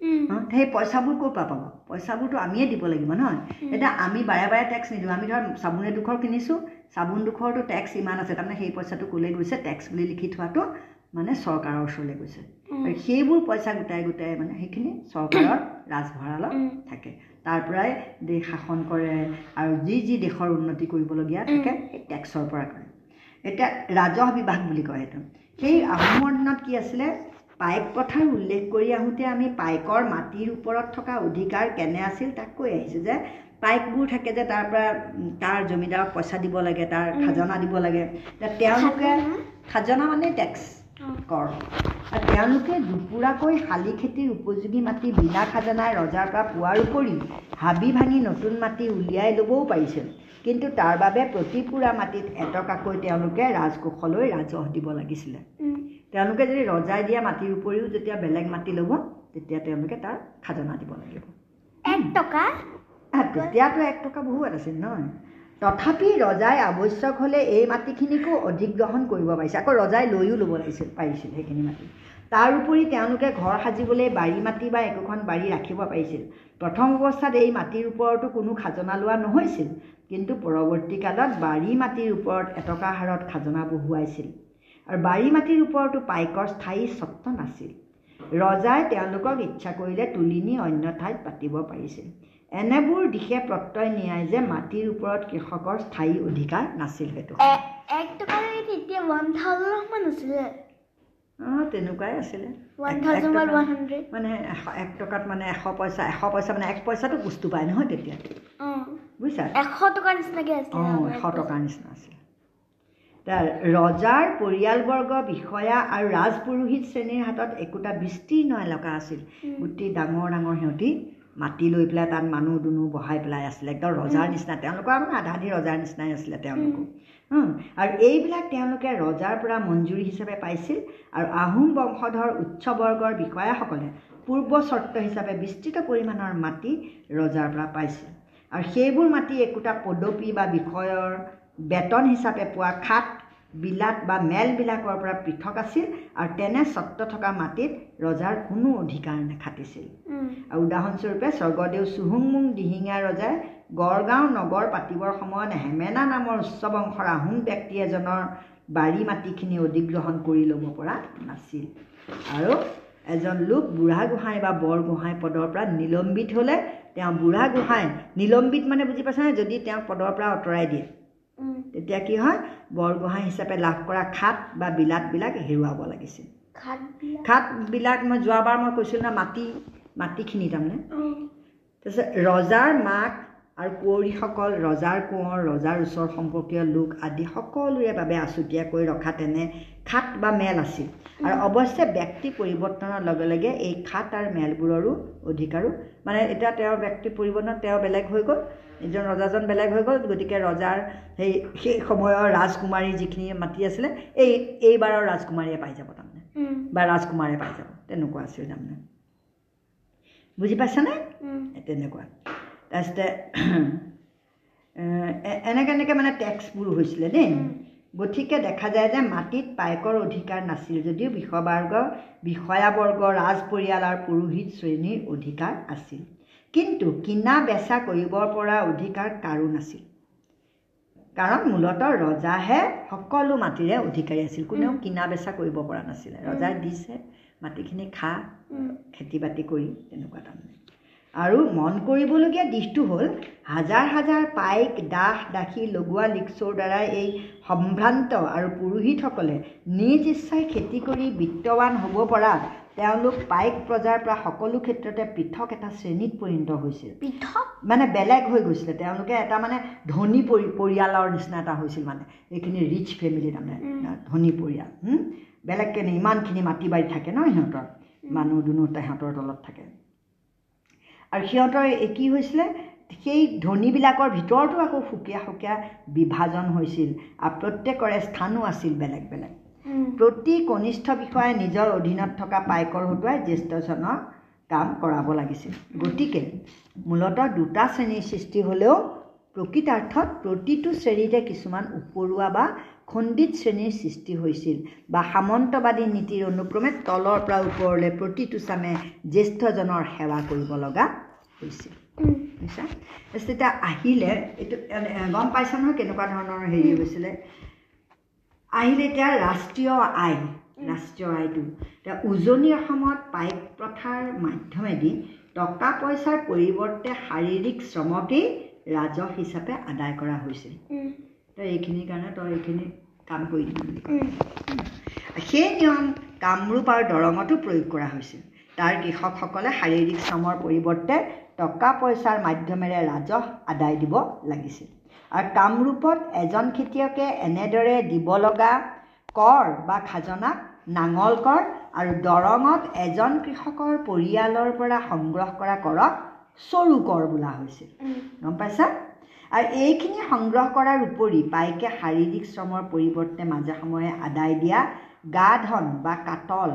সেই 0.00 0.64
পইচাবোৰ 0.74 1.14
ক'ৰ 1.20 1.30
পৰা 1.30 1.44
পাব? 1.44 1.62
পইচাবোৰতো 1.88 2.36
আমিয়ে 2.38 2.66
দিব 2.66 2.82
লাগিব 2.86 3.12
নহয়। 3.12 3.38
এতিয়া 3.68 3.90
আমি 4.04 4.20
বাৰে 4.24 4.46
বাৰে 4.52 4.64
টেক্স 4.72 4.88
নিদিওঁ। 4.92 5.12
আমি 5.12 5.26
ধৰ 5.26 5.42
চাবোন 5.62 5.84
এডোখৰ 5.84 6.16
কিনিছোঁ 6.20 6.58
চাবোন 6.94 7.20
ডোখৰতো 7.24 7.60
টেক্স 7.72 7.90
ইমান 7.96 8.16
আছে। 8.22 8.32
তাৰমানে 8.34 8.56
সেই 8.60 8.70
পইচাটো 8.76 9.04
ক'লৈ 9.12 9.30
গৈছে? 9.34 9.56
টেক্স 9.64 9.84
বুলি 9.90 10.04
লিখি 10.12 10.28
থোৱাটো 10.34 10.62
মানে 11.14 11.32
চৰকাৰৰ 11.44 11.80
ওচৰলৈ 11.86 12.14
গৈছে। 12.20 12.40
আৰু 12.78 12.94
সেইবোৰ 13.04 13.38
পইচা 13.46 13.70
গোটাই 13.74 14.02
গোটাই 14.04 14.32
মানে 14.38 14.52
সেইখিনি 14.60 14.90
চৰকাৰৰ 15.12 15.58
ৰাজভঁৰালত। 15.90 16.52
থাকে। 16.90 17.10
তাৰ 17.44 17.60
পৰাই 17.68 17.90
দেশ 18.26 18.42
শাসন 18.50 18.78
কৰে 18.90 19.12
আৰু 19.56 19.72
যি 19.86 19.96
যি 20.00 20.14
দেশৰ 20.18 20.48
উন্নতি 20.50 20.86
কৰিবলগীয়া 20.86 21.42
থাকে 21.44 21.72
সেই 21.90 22.00
টেক্সৰ 22.08 22.44
পৰা 22.50 22.64
কৰে। 22.64 22.86
এতিয়া 23.44 23.68
ৰাজহ 23.98 24.26
বিভাগ 24.34 24.58
বুলি 24.68 24.82
কয় 24.82 25.02
সেইটো। 25.02 25.18
সেই 25.58 25.76
আহোমৰ 25.94 26.30
দিনত 26.36 26.58
কি 26.64 26.72
আছিলে? 26.76 27.06
পাইক 27.60 27.86
প্ৰথাৰ 27.94 28.26
উল্লেখ 28.32 28.66
কৰি 28.72 28.88
আহোঁতে 28.96 29.24
আমি 29.28 29.46
পাইকৰ 29.60 30.04
মাটিৰ 30.10 30.50
ওপৰত 30.50 30.86
থকা 30.96 31.14
অধিকাৰ 31.28 31.70
কেনে 31.78 32.02
আছিল 32.08 32.28
তাক 32.36 32.50
কৈ 32.58 32.70
আহিছোঁ 32.74 33.02
যে 33.06 33.16
পাইকবোৰ 33.64 34.04
থাকে 34.12 34.34
যে 34.36 34.44
তাৰ 34.50 34.68
পৰা 34.72 34.84
তাৰ 35.40 35.66
জমিদাৰক 35.70 36.12
পইচা 36.16 36.38
দিব 36.44 36.54
লাগে 36.66 36.86
তাৰ। 36.92 37.08
খাজনা 37.24 37.56
দিব 37.64 37.74
লাগে। 37.86 38.04
তেওঁলোকে 38.60 39.10
খাজনা? 39.72 40.04
মানে 40.12 40.30
টেক্স 40.38 40.62
কৰ। 41.30 41.46
আৰু 42.12 42.24
তেওঁলোকে 42.30 42.78
দুপুৰাকৈ 42.86 43.54
শালি 43.66 43.92
খেতিৰ 44.00 44.28
উপযোগী 44.36 44.80
মাটি 44.86 45.12
বিনা 45.18 45.42
খাজানাই 45.52 45.92
ৰজাৰ 46.00 46.32
পৰা 46.32 46.44
পোৱাৰ 46.54 46.76
উপৰি 46.86 47.14
হাবি 47.62 47.90
ভাঙি 47.98 48.18
নতুন 48.28 48.58
মাটি 48.62 48.84
উলিয়াই 48.96 49.30
ল'বও 49.38 49.60
পাৰিছিল। 49.72 50.06
কিন্তু 50.44 50.66
তাৰ 50.80 50.94
বাবে 51.04 51.22
প্ৰতি 51.34 51.60
পুৰা 51.70 51.90
মাটিত 52.00 52.26
এটকাকৈ 52.44 52.96
তেওঁলোকে 53.04 53.44
ৰাজকোষলৈ 53.58 54.26
ৰাজহ 54.34 54.62
দিব 54.74 54.86
লাগিছিলে। 54.98 55.38
তেওঁলোকে 56.12 56.44
যদি 56.50 56.62
ৰজাই 56.72 57.02
দিয়া 57.08 57.20
মাটিৰ 57.28 57.50
উপৰিও 57.58 57.86
যেতিয়া 57.94 58.16
বেলেগ 58.24 58.46
মাটি 58.54 58.72
ল'ব 58.78 58.90
তেতিয়া 59.32 59.60
তেওঁলোকে 59.66 59.96
তাৰ 60.04 60.16
খাজনা 60.44 60.74
দিব 60.80 60.90
লাগিব। 61.00 61.24
এক 61.84 62.02
টকা? 62.18 62.44
তেতিয়াতো 63.34 63.80
এক 63.92 63.98
টকা 64.04 64.20
বহুত 64.28 64.50
আছিল 64.58 64.76
নহয়। 64.84 65.08
তথাপি 65.62 66.08
ৰজাই 66.24 66.58
আৱশ্যক 66.70 67.14
হ'লে 67.22 67.40
এই 67.56 67.64
মাটিখিনিকো 67.72 68.32
অধিগ্ৰহণ 68.50 69.02
কৰিব 69.12 69.30
পাৰিছে। 69.38 69.56
আকৌ 69.60 69.72
ৰজাই 69.82 70.04
লৈও 70.14 70.36
ল'ব 70.42 70.52
লাগিছিল 70.62 70.88
পাৰিছিল 70.98 71.30
সেইখিনি 71.36 71.62
মাটি। 71.68 71.84
তাৰ 72.32 72.50
উপৰি 72.60 72.82
তেওঁলোকে 72.94 73.28
ঘৰ 73.42 73.54
সাজিবলৈ 73.64 74.08
বাৰী 74.18 74.40
মাটি 74.48 74.66
বা 74.74 74.80
একোখন 74.90 75.18
বাৰী 75.30 75.46
ৰাখিব 75.54 75.78
পাৰিছিল। 75.92 76.22
প্ৰথম 76.60 76.88
অৱস্থাত 76.98 77.34
এই 77.44 77.50
মাটিৰ 77.58 77.84
ওপৰতো 77.92 78.26
কোনো 78.36 78.50
খাজনা 78.62 78.94
লোৱা 79.02 79.16
নহৈছিল। 79.26 79.68
কিন্তু 80.10 80.32
পৰৱৰ্তী 80.44 80.96
কালত 81.04 81.30
বাৰী 81.46 81.70
মাটিৰ 81.82 82.10
ওপৰত 82.18 82.46
এটকা 82.60 82.88
হাৰত 82.98 83.22
খাজনা 83.30 83.62
বহুৱাইছিল। 83.72 84.28
আৰু 84.88 85.02
বাৰী 85.02 85.28
মাটিৰ 85.32 85.60
ওপৰতো 85.62 86.00
পাইকৰ 86.06 86.46
স্থায়ী 86.50 86.86
স্বত্ব 86.94 87.34
নাছিল। 87.34 87.72
ৰজাই 88.20 88.82
তেওঁলোকক 88.88 89.42
ইচ্ছা 89.44 89.72
কৰিলে 89.76 90.06
তুলি 90.10 90.40
নি 90.42 90.56
অন্য 90.62 90.94
ঠাইত 90.98 91.24
পাতিব 91.24 91.58
পাৰিছিল। 91.66 92.06
এনেবোৰ 92.52 93.04
দিশে 93.10 93.38
প্ৰত্যয় 93.42 93.90
নিয়াই 93.92 94.26
যে 94.26 94.42
মাটিৰ 94.46 94.90
ওপৰত 94.90 95.30
কৃষকৰ 95.30 95.80
স্থায়ী 95.82 96.14
অধিকাৰ 96.24 96.70
নাছিল 96.76 97.14
সেইটো। 97.14 97.40
অঁ 101.38 101.62
তেনেকুৱাই 101.70 102.14
আছিলে। 102.18 102.48
মানে 104.14 104.30
এক 104.82 104.90
টকাত 104.98 105.22
মানে 105.26 105.44
এশ 105.50 105.62
পইচা 105.78 106.02
এশ 106.08 106.20
পইচা 106.32 106.50
মানে 106.52 106.66
এক 106.68 106.78
পইচাটো 106.84 107.16
বস্তু 107.24 107.46
পায় 107.50 107.66
নহয় 107.68 107.88
তেতিয়া। 107.88 108.16
বুজিছা? 109.20 109.44
এশ 109.60 109.70
টকাৰ 109.96 110.14
নিচিনাকৈ 110.18 110.52
অঁ 110.78 111.02
এশ 111.12 111.24
টকাৰ 111.34 111.58
নিচিনা 111.62 111.88
আছিল। 111.92 112.14
ৰজাৰ 113.28 114.26
পৰিয়ালবৰ্গ 114.40 115.10
বিষয়া 115.30 115.76
আৰু 115.96 116.06
ৰাজপুৰোহিত 116.18 116.84
শ্ৰেণীৰ 116.92 117.22
হাতত 117.28 117.50
একোটা 117.64 117.90
বিস্তীৰ্ণ 118.02 118.52
এলেকা 118.66 118.90
আছিল। 119.00 119.20
গোটেই 119.60 119.90
ডাঙৰ 119.98 120.28
ডাঙৰ 120.34 120.56
সিহঁতি 120.60 120.90
মাটি 121.42 121.66
লৈ 121.74 121.84
পেলাই 121.90 122.06
তাত 122.12 122.24
মানুহ 122.34 122.54
দুনুহ 122.64 122.86
বহাই 122.94 123.18
পেলাই 123.24 123.44
আছিলে। 123.50 123.70
একদম 123.74 123.92
ৰজাৰ। 124.00 124.26
নিচিনা। 124.34 124.54
তেওঁলোকৰ 124.64 124.96
মানে 125.02 125.14
আধা 125.20 125.32
আধি 125.38 125.48
ৰজাৰ 125.56 125.76
নিচিনাই 125.82 126.10
আছিলে 126.16 126.38
তেওঁলোকো। 126.44 126.82
আৰু 127.80 127.92
এইবিলাক 128.08 128.44
তেওঁলোকে 128.52 128.90
ৰজাৰ 129.04 129.34
পৰা 129.42 129.56
মঞ্জুৰি 129.68 130.04
হিচাপে 130.10 130.36
পাইছিল 130.44 130.78
আৰু 131.16 131.26
আহোম 131.44 131.68
বংশধৰ 131.78 132.30
উচ্চবৰ্গৰ 132.42 133.12
বিষয়াসকলে 133.22 133.88
পূৰ্ব 134.26 134.50
চৰ্ত 134.70 134.94
হিচাপে 135.06 135.34
বিস্তৃত 135.44 135.76
পৰিমাণৰ 135.90 136.32
মাটি 136.44 136.72
ৰজাৰ 137.20 137.48
পৰা 137.52 137.66
পাইছিল। 137.76 138.08
আৰু 138.52 138.64
সেইবোৰ 138.74 139.08
মাটি 139.14 139.34
একোটা 139.46 139.72
পদপী 139.84 140.28
বা 140.38 140.44
বিষয়ৰ 140.56 141.12
বেতন 141.70 142.04
হিচাপে 142.12 142.44
পোৱা 142.54 142.70
খাট 142.86 143.06
বিলাত 143.62 143.96
বা 144.08 144.16
মেলবিলাকৰ 144.32 144.96
পৰা 145.02 145.14
পৃথক 145.26 145.56
আছিল 145.62 145.86
আৰু 146.20 146.30
তেনে 146.38 146.62
স্বত্ব 146.74 146.98
থকা 147.12 147.30
মাটিত 147.40 147.72
ৰজাৰ 148.04 148.34
কোনো 148.48 148.68
অধিকাৰ 148.82 149.16
নাখাটিছিল। 149.30 149.86
আৰু 150.50 150.60
উদাহৰণস্বৰূপে 150.66 151.28
স্বৰ্গদেউ 151.40 151.84
চুহুংমুং 151.94 152.42
দিহিঙীয়া 152.58 152.98
ৰজাই 153.06 153.34
গড়গাঁও 153.80 154.26
নগৰ 154.38 154.64
পাতিবৰ 154.74 155.10
সময়ত 155.20 155.52
হেমেনা 155.62 156.02
নামৰ 156.12 156.36
উচ্চ 156.44 156.62
বংশৰ 156.74 157.06
আহোম 157.16 157.36
ব্যক্তি 157.48 157.74
এজনৰ 157.86 158.22
বাৰী 158.76 159.00
মাটিখিনি 159.10 159.56
অধিগ্ৰহণ 159.66 160.14
কৰি 160.26 160.44
ল'ব 160.50 160.64
পৰা 160.78 160.94
নাছিল। 161.28 161.64
আৰু 162.36 162.52
এজন 163.14 163.36
লোক 163.50 163.64
বুঢ়াগোহাঁই 163.76 164.38
বা 164.44 164.50
বৰগোহাঁই 164.64 165.14
পদৰ 165.22 165.46
পৰা 165.52 165.64
নিলম্বিত 165.80 166.30
হ'লে 166.36 166.56
তেওঁ 166.94 167.12
বুঢ়াগোহাঁই 167.22 167.84
নিলম্বিত 168.20 168.64
মানে 168.70 168.82
বুজি 168.88 169.02
পাইছানে? 169.06 169.30
যদি 169.40 169.54
তেওঁক 169.66 169.84
পদৰ 169.90 170.10
পৰা 170.16 170.26
আঁতৰাই 170.36 170.66
দিয়ে। 170.72 170.86
তেতিয়া 171.72 172.00
কি 172.00 172.14
হয় 172.16 172.38
বৰগোহাঁই 172.74 173.24
হিচাপে 173.24 173.56
লাভ 173.56 173.76
কৰা 173.86 174.02
খাট 174.14 174.36
বা 174.54 174.68
বিলাতবিলাক 174.76 175.34
হেৰুৱাব 175.42 175.78
লাগিছিল। 175.86 176.26
খাটবিলাক? 177.26 177.98
মই 178.04 178.18
যোৱাবাৰ 178.18 178.56
মই 178.58 178.72
কৈছিলোঁ 178.76 179.02
না 179.02 179.12
মাটি 179.12 179.44
মাটিখিনি 179.96 180.48
তাৰমানে। 180.48 180.78
তাৰপিছত 181.86 182.08
ৰজাৰ 182.26 182.70
মাক 182.82 183.12
আৰু 183.58 183.70
কুঁৱৰীসকল 183.78 184.52
ৰজাৰ 184.64 184.98
কোঁৱৰ 185.06 185.40
ৰজাৰ 185.46 185.80
ওচৰ 185.84 186.08
সম্পৰ্কীয় 186.16 186.64
লোক 186.74 186.88
আদি 187.06 187.24
সকলোৰে 187.34 187.92
বাবে 187.96 188.16
আছুতীয়াকৈ 188.16 188.82
ৰখা 188.90 189.12
তেনে 189.18 189.46
খাট 189.84 190.06
বা 190.22 190.30
মেল 190.32 190.58
আছিল। 190.64 190.86
আৰু 191.24 191.34
অৱশ্যে 191.48 191.84
ব্যক্তি 191.98 192.28
পৰিৱৰ্তনৰ 192.38 193.00
লগে 193.08 193.26
লগে 193.32 193.50
এই 193.66 193.74
খাট 193.88 194.14
আৰু 194.18 194.28
মেলবোৰৰো 194.36 194.92
অধিকাৰো 195.32 195.68
মানে 196.06 196.20
এতিয়া 196.32 196.50
তেওঁৰ 196.50 196.76
ব্যক্তি 196.84 197.08
পৰিৱৰ্তন 197.18 197.58
তেওঁ 197.64 197.78
বেলেগ 197.86 198.04
হৈ 198.12 198.22
গ'ল 198.22 198.40
এজন 198.86 199.04
ৰজাজন 199.12 199.42
বেলেগ 199.50 199.68
হৈ 199.74 199.82
গ'ল 199.88 199.98
গতিকে 200.12 200.36
ৰজাৰ 200.46 200.78
সেই 201.16 201.32
সেই 201.62 201.76
সময়ৰ 201.88 202.26
ৰাজকুমাৰী 202.38 202.90
যিখিনি 203.00 203.26
মাটি 203.42 203.60
আছিলে 203.68 203.88
এই 204.24 204.32
এইবাৰৰ 204.68 205.02
ৰাজকুমাৰীয়ে 205.10 205.58
পাই 205.64 205.72
যাব 205.78 205.88
তাৰমানে। 205.98 206.20
বা 206.74 206.82
ৰাজকুমাৰে 206.92 207.36
পাই 207.42 207.52
যাব 207.58 207.68
তেনেকুৱা 207.88 208.20
আছিল 208.22 208.44
তাৰমানে। 208.50 208.76
বুজি 210.38 210.54
পাইছানে? 210.54 210.92
তেনেকুৱা। 211.66 212.04
তাৰপিছতে 212.70 213.04
এনেকৈ 215.46 215.72
এনেকৈ 215.72 215.94
মানে 215.94 216.12
টেক্সবোৰ 216.18 216.66
হৈছিলে 216.74 217.08
দেই। 217.10 217.30
গতিকে 217.94 218.36
দেখা 218.38 218.68
যায় 218.70 218.88
যে 218.88 219.00
মাটিত 219.06 219.46
পাইকৰ 219.56 219.94
অধিকাৰ 220.00 220.40
নাছিল 220.46 220.76
যদিও 220.82 221.08
বিষবৰ্গ 221.12 221.72
বিষয়াবৰ্গ 222.24 223.00
ৰাজ 223.14 223.38
পৰিয়াল 223.50 223.82
আৰু 223.90 223.98
পুৰোহিত 224.06 224.48
শ্ৰেণীৰ 224.58 224.98
অধিকাৰ 225.14 225.52
আছিল। 225.74 226.02
কিন্তু 226.54 226.86
কিনা 227.04 227.34
বেচা 227.46 227.78
কৰিবৰ 227.84 228.26
পৰা 228.34 228.56
অধিকাৰ 228.66 229.08
কাৰো 229.22 229.48
নাছিল। 229.52 229.82
কাৰণ 231.16 231.40
মূলতঃ 231.50 231.94
ৰজাহে 232.00 232.60
সকলো 232.90 233.36
মাটিৰে 233.36 233.76
অধিকাৰী 233.80 234.20
আছিল। 234.22 234.44
কোনেও 234.46 234.72
কিনা 234.84 235.06
বেচা 235.06 235.32
কৰিব 235.36 235.56
পৰা 235.62 235.82
নাছিলে। 235.82 236.18
ৰজাই 236.24 236.54
দিছে 236.60 237.00
মাটিখিনি 237.42 237.86
খা 237.92 238.12
খেতি 238.94 239.18
বাতি 239.22 239.42
কৰি 239.50 239.68
তেনেকুৱা 239.88 240.20
তাৰমানে। 240.22 240.67
আৰু 241.24 241.38
মন 241.54 241.78
কৰিবলগীয়া 241.86 242.44
দিশটো 242.50 242.82
হ'ল 242.90 243.06
হাজাৰ 243.48 243.86
হাজাৰ 243.94 244.24
পাইক 244.34 244.76
দাস 244.90 245.22
দাসী 245.34 245.62
লগোৱা 245.72 246.04
লিক্সৰ 246.14 246.52
দ্বাৰাই 246.58 246.86
এই 247.00 247.08
সম্ভ্ৰান্ত 247.48 248.10
আৰু 248.36 248.48
পুৰোহিতসকলে 248.58 249.36
নিজ 249.78 250.02
ইচ্ছাই 250.12 250.44
খেতি 250.52 250.80
কৰি 250.88 251.06
বিত্তৱান 251.20 251.72
হ'ব 251.82 251.96
পৰা 252.12 252.32
তেওঁলোক 252.76 253.16
পাইক 253.30 253.54
প্ৰজাৰ 253.68 253.98
পৰা 254.04 254.16
সকলো 254.26 254.58
ক্ষেত্ৰতে 254.66 255.02
পৃথক 255.16 255.48
এটা 255.56 255.68
শ্ৰেণীত 255.78 256.12
পৰিণত 256.20 256.50
হৈছিল। 256.62 256.92
পৃথক? 257.00 257.46
মানে 257.70 257.84
বেলেগ 257.96 258.22
হৈ 258.32 258.40
গৈছিলে। 258.42 258.74
তেওঁলোকে 258.82 259.14
এটা 259.24 259.36
মানে 259.44 259.56
ধনী 259.92 260.20
পৰি 260.30 260.46
পৰিয়ালৰ 260.60 261.06
নিচিনা 261.14 261.40
এটা 261.42 261.54
হৈছিল 261.60 261.84
মানে। 261.90 262.04
এইখিনি 262.36 262.60
ৰিচ 262.72 262.88
ফেমিলি 263.00 263.30
তাৰমানে। 263.34 263.56
ধনী 264.08 264.30
পৰিয়াল 264.40 264.70
হুম? 264.84 265.00
বেলেগকৈ 265.48 265.82
নে 265.86 265.92
ইমানখিনি 266.00 266.40
মাটি 266.48 266.66
বাৰী 266.72 266.86
থাকে 266.94 267.10
ন 267.18 267.20
সিহঁতৰ? 267.34 267.66
মানুহ 268.16 268.38
দুনুহ 268.46 268.66
সিহঁতৰ 268.76 269.10
তলত 269.18 269.38
থাকে। 269.46 269.64
আৰু 271.12 271.24
সিহঁতৰ 271.30 271.66
কি 271.96 272.06
হৈছিলে 272.14 272.46
সেই 273.04 273.22
ধনীবিলাকৰ 273.42 274.10
ভিতৰতো 274.14 274.56
আকৌ 274.64 274.80
সুকীয়া 274.90 275.20
সুকীয়া 275.26 275.54
বিভাজন 275.96 276.46
হৈছিল 276.56 276.90
আৰু 277.24 277.34
প্ৰত্যেকৰে 277.42 277.98
স্থানো 278.08 278.40
আছিল 278.50 278.72
বেলেগ 278.82 279.04
বেলেগ। 279.10 279.32
প্ৰতি 279.98 280.34
কনিষ্ঠ 280.50 280.86
বিষয়াই 281.00 281.34
নিজৰ 281.42 281.66
অধীনত 281.78 282.10
থকা 282.20 282.38
পাইকৰ 282.48 282.84
হতুৱাই 282.90 283.18
জ্যেষ্ঠজনৰ 283.28 283.96
কাম 284.50 284.68
কৰাব 284.82 285.08
লাগিছিল। 285.18 285.52
গতিকে 285.82 286.20
মূলতঃ 286.86 287.28
দুটা 287.38 287.64
শ্ৰেণীৰ 287.74 288.04
সৃষ্টি 288.10 288.40
হ'লেও 288.48 288.76
প্ৰকৃতাৰ্থত 289.36 290.08
প্ৰতিটো 290.22 290.70
শ্ৰেণীতে 290.82 291.20
কিছুমান 291.30 291.64
উপৰুৱা 291.80 292.28
বা 292.36 292.44
খণ্ডিত 292.90 293.32
শ্ৰেণীৰ 293.40 293.72
সৃষ্টি 293.80 294.12
হৈছিল 294.22 294.56
বা 294.92 295.00
সামন্তবাদী 295.12 295.84
নীতিৰ 295.96 296.22
অনুক্ৰমে 296.32 296.70
তলৰ 296.86 297.18
পৰা 297.26 297.38
ওপৰলৈ 297.48 297.90
প্ৰতিটো 298.00 298.38
চামে 298.48 298.72
জ্যেষ্ঠজনৰ 299.14 299.84
সেৱা 299.96 300.20
কৰিব 300.30 300.50
লগা 300.64 300.84
হৈছিল। 301.42 301.72
বুজিছা? 302.38 302.64
তেতিয়া 303.26 303.50
আহিলে 303.70 304.10
এইটো 304.42 304.56
গম 305.14 305.28
পাইছা 305.34 305.56
নহয় 305.60 305.76
কেনেকুৱা 305.78 306.06
ধৰণৰ 306.14 306.40
হেৰি 306.54 306.70
হৈছিলে? 306.78 307.10
আহিলে 308.52 308.84
এতিয়া 308.88 309.08
ৰাষ্ট্ৰীয় 309.26 309.74
আয় 310.04 310.18
ৰাষ্ট্ৰীয় 310.70 311.10
আয়টো 311.18 311.42
এতিয়া 311.76 311.94
উজনি 312.10 312.50
অসমত 312.58 312.98
পাইক 313.14 313.36
প্ৰথাৰ 313.58 314.00
মাধ্যমেদি 314.24 314.90
টকা 315.38 315.70
পইচাৰ 315.82 316.18
পৰিৱৰ্তে 316.30 316.90
শাৰীৰিক 317.04 317.58
শ্ৰমকেই 317.72 318.26
ৰাজহ 318.76 319.08
হিচাপে 319.18 319.54
আদায় 319.72 319.94
কৰা 320.00 320.16
হৈছিল। 320.24 320.54
তই 321.38 321.48
এইখিনিৰ 321.48 321.84
কাৰণে 321.88 322.08
তই 322.14 322.30
এইখিনি 322.36 322.64
কাম 323.08 323.26
কৰি 323.32 323.44
দিবি 323.48 323.60
বুলি 323.66 323.80
কয়। 323.82 324.00
সেই 325.26 325.50
নিয়ম 325.58 325.84
কামৰূপ 326.24 326.70
আৰু 326.72 326.86
দৰঙতো 326.88 327.36
প্ৰয়োগ 327.44 327.68
কৰা 327.74 327.86
হৈছিল। 327.92 328.22
তাৰ 328.58 328.74
কৃষকসকলে 328.82 329.52
শাৰীৰিক 329.58 330.00
শ্ৰমৰ 330.06 330.40
পৰিৱৰ্তে 330.40 330.96
টকা 331.40 331.70
পইচাৰ 331.82 332.18
মাধ্যমেৰে 332.26 332.80
ৰাজহ 332.88 333.22
আদায় 333.54 333.76
দিব 333.82 333.94
লাগিছিল। 334.32 334.68
আৰু 335.12 335.28
কামৰূপত 335.38 335.98
এজন 336.22 336.50
খেতিয়কে 336.56 337.06
এনেদৰে 337.28 337.76
দিব 337.92 338.12
লগা 338.26 338.52
কৰ 339.14 339.54
বা 339.68 339.78
খাজনাক 339.88 340.44
নাঙল 340.78 341.22
কৰ 341.26 341.40
আৰু 341.78 341.92
দৰঙত 342.08 342.62
এজন 342.86 343.18
কৃষকৰ 343.24 343.74
পৰিয়ালৰ 343.88 344.50
পৰা 344.58 344.78
সংগ্ৰহ 344.90 345.28
কৰা 345.40 345.56
কৰক 345.66 345.92
চৰু 346.40 346.76
কৰ 346.88 347.02
বোলা 347.12 347.30
হৈছিল। 347.38 347.68
গম 348.22 348.34
পাইছা? 348.40 348.66
আৰু 349.36 349.46
এইখিনি 349.64 350.00
সংগ্ৰহ 350.10 350.46
কৰাৰ 350.56 350.78
উপৰি 350.88 351.20
পাইকে 351.34 351.68
শাৰীৰিক 351.80 352.24
শ্ৰমৰ 352.34 352.62
পৰিৱৰ্তে 352.72 353.22
মাজে 353.32 353.54
সময়ে 353.60 353.90
আদায় 354.08 354.34
দিয়া 354.42 354.60
গা 355.16 355.30
ধন 355.46 355.66
বা 355.84 355.94
কাটল 356.08 356.50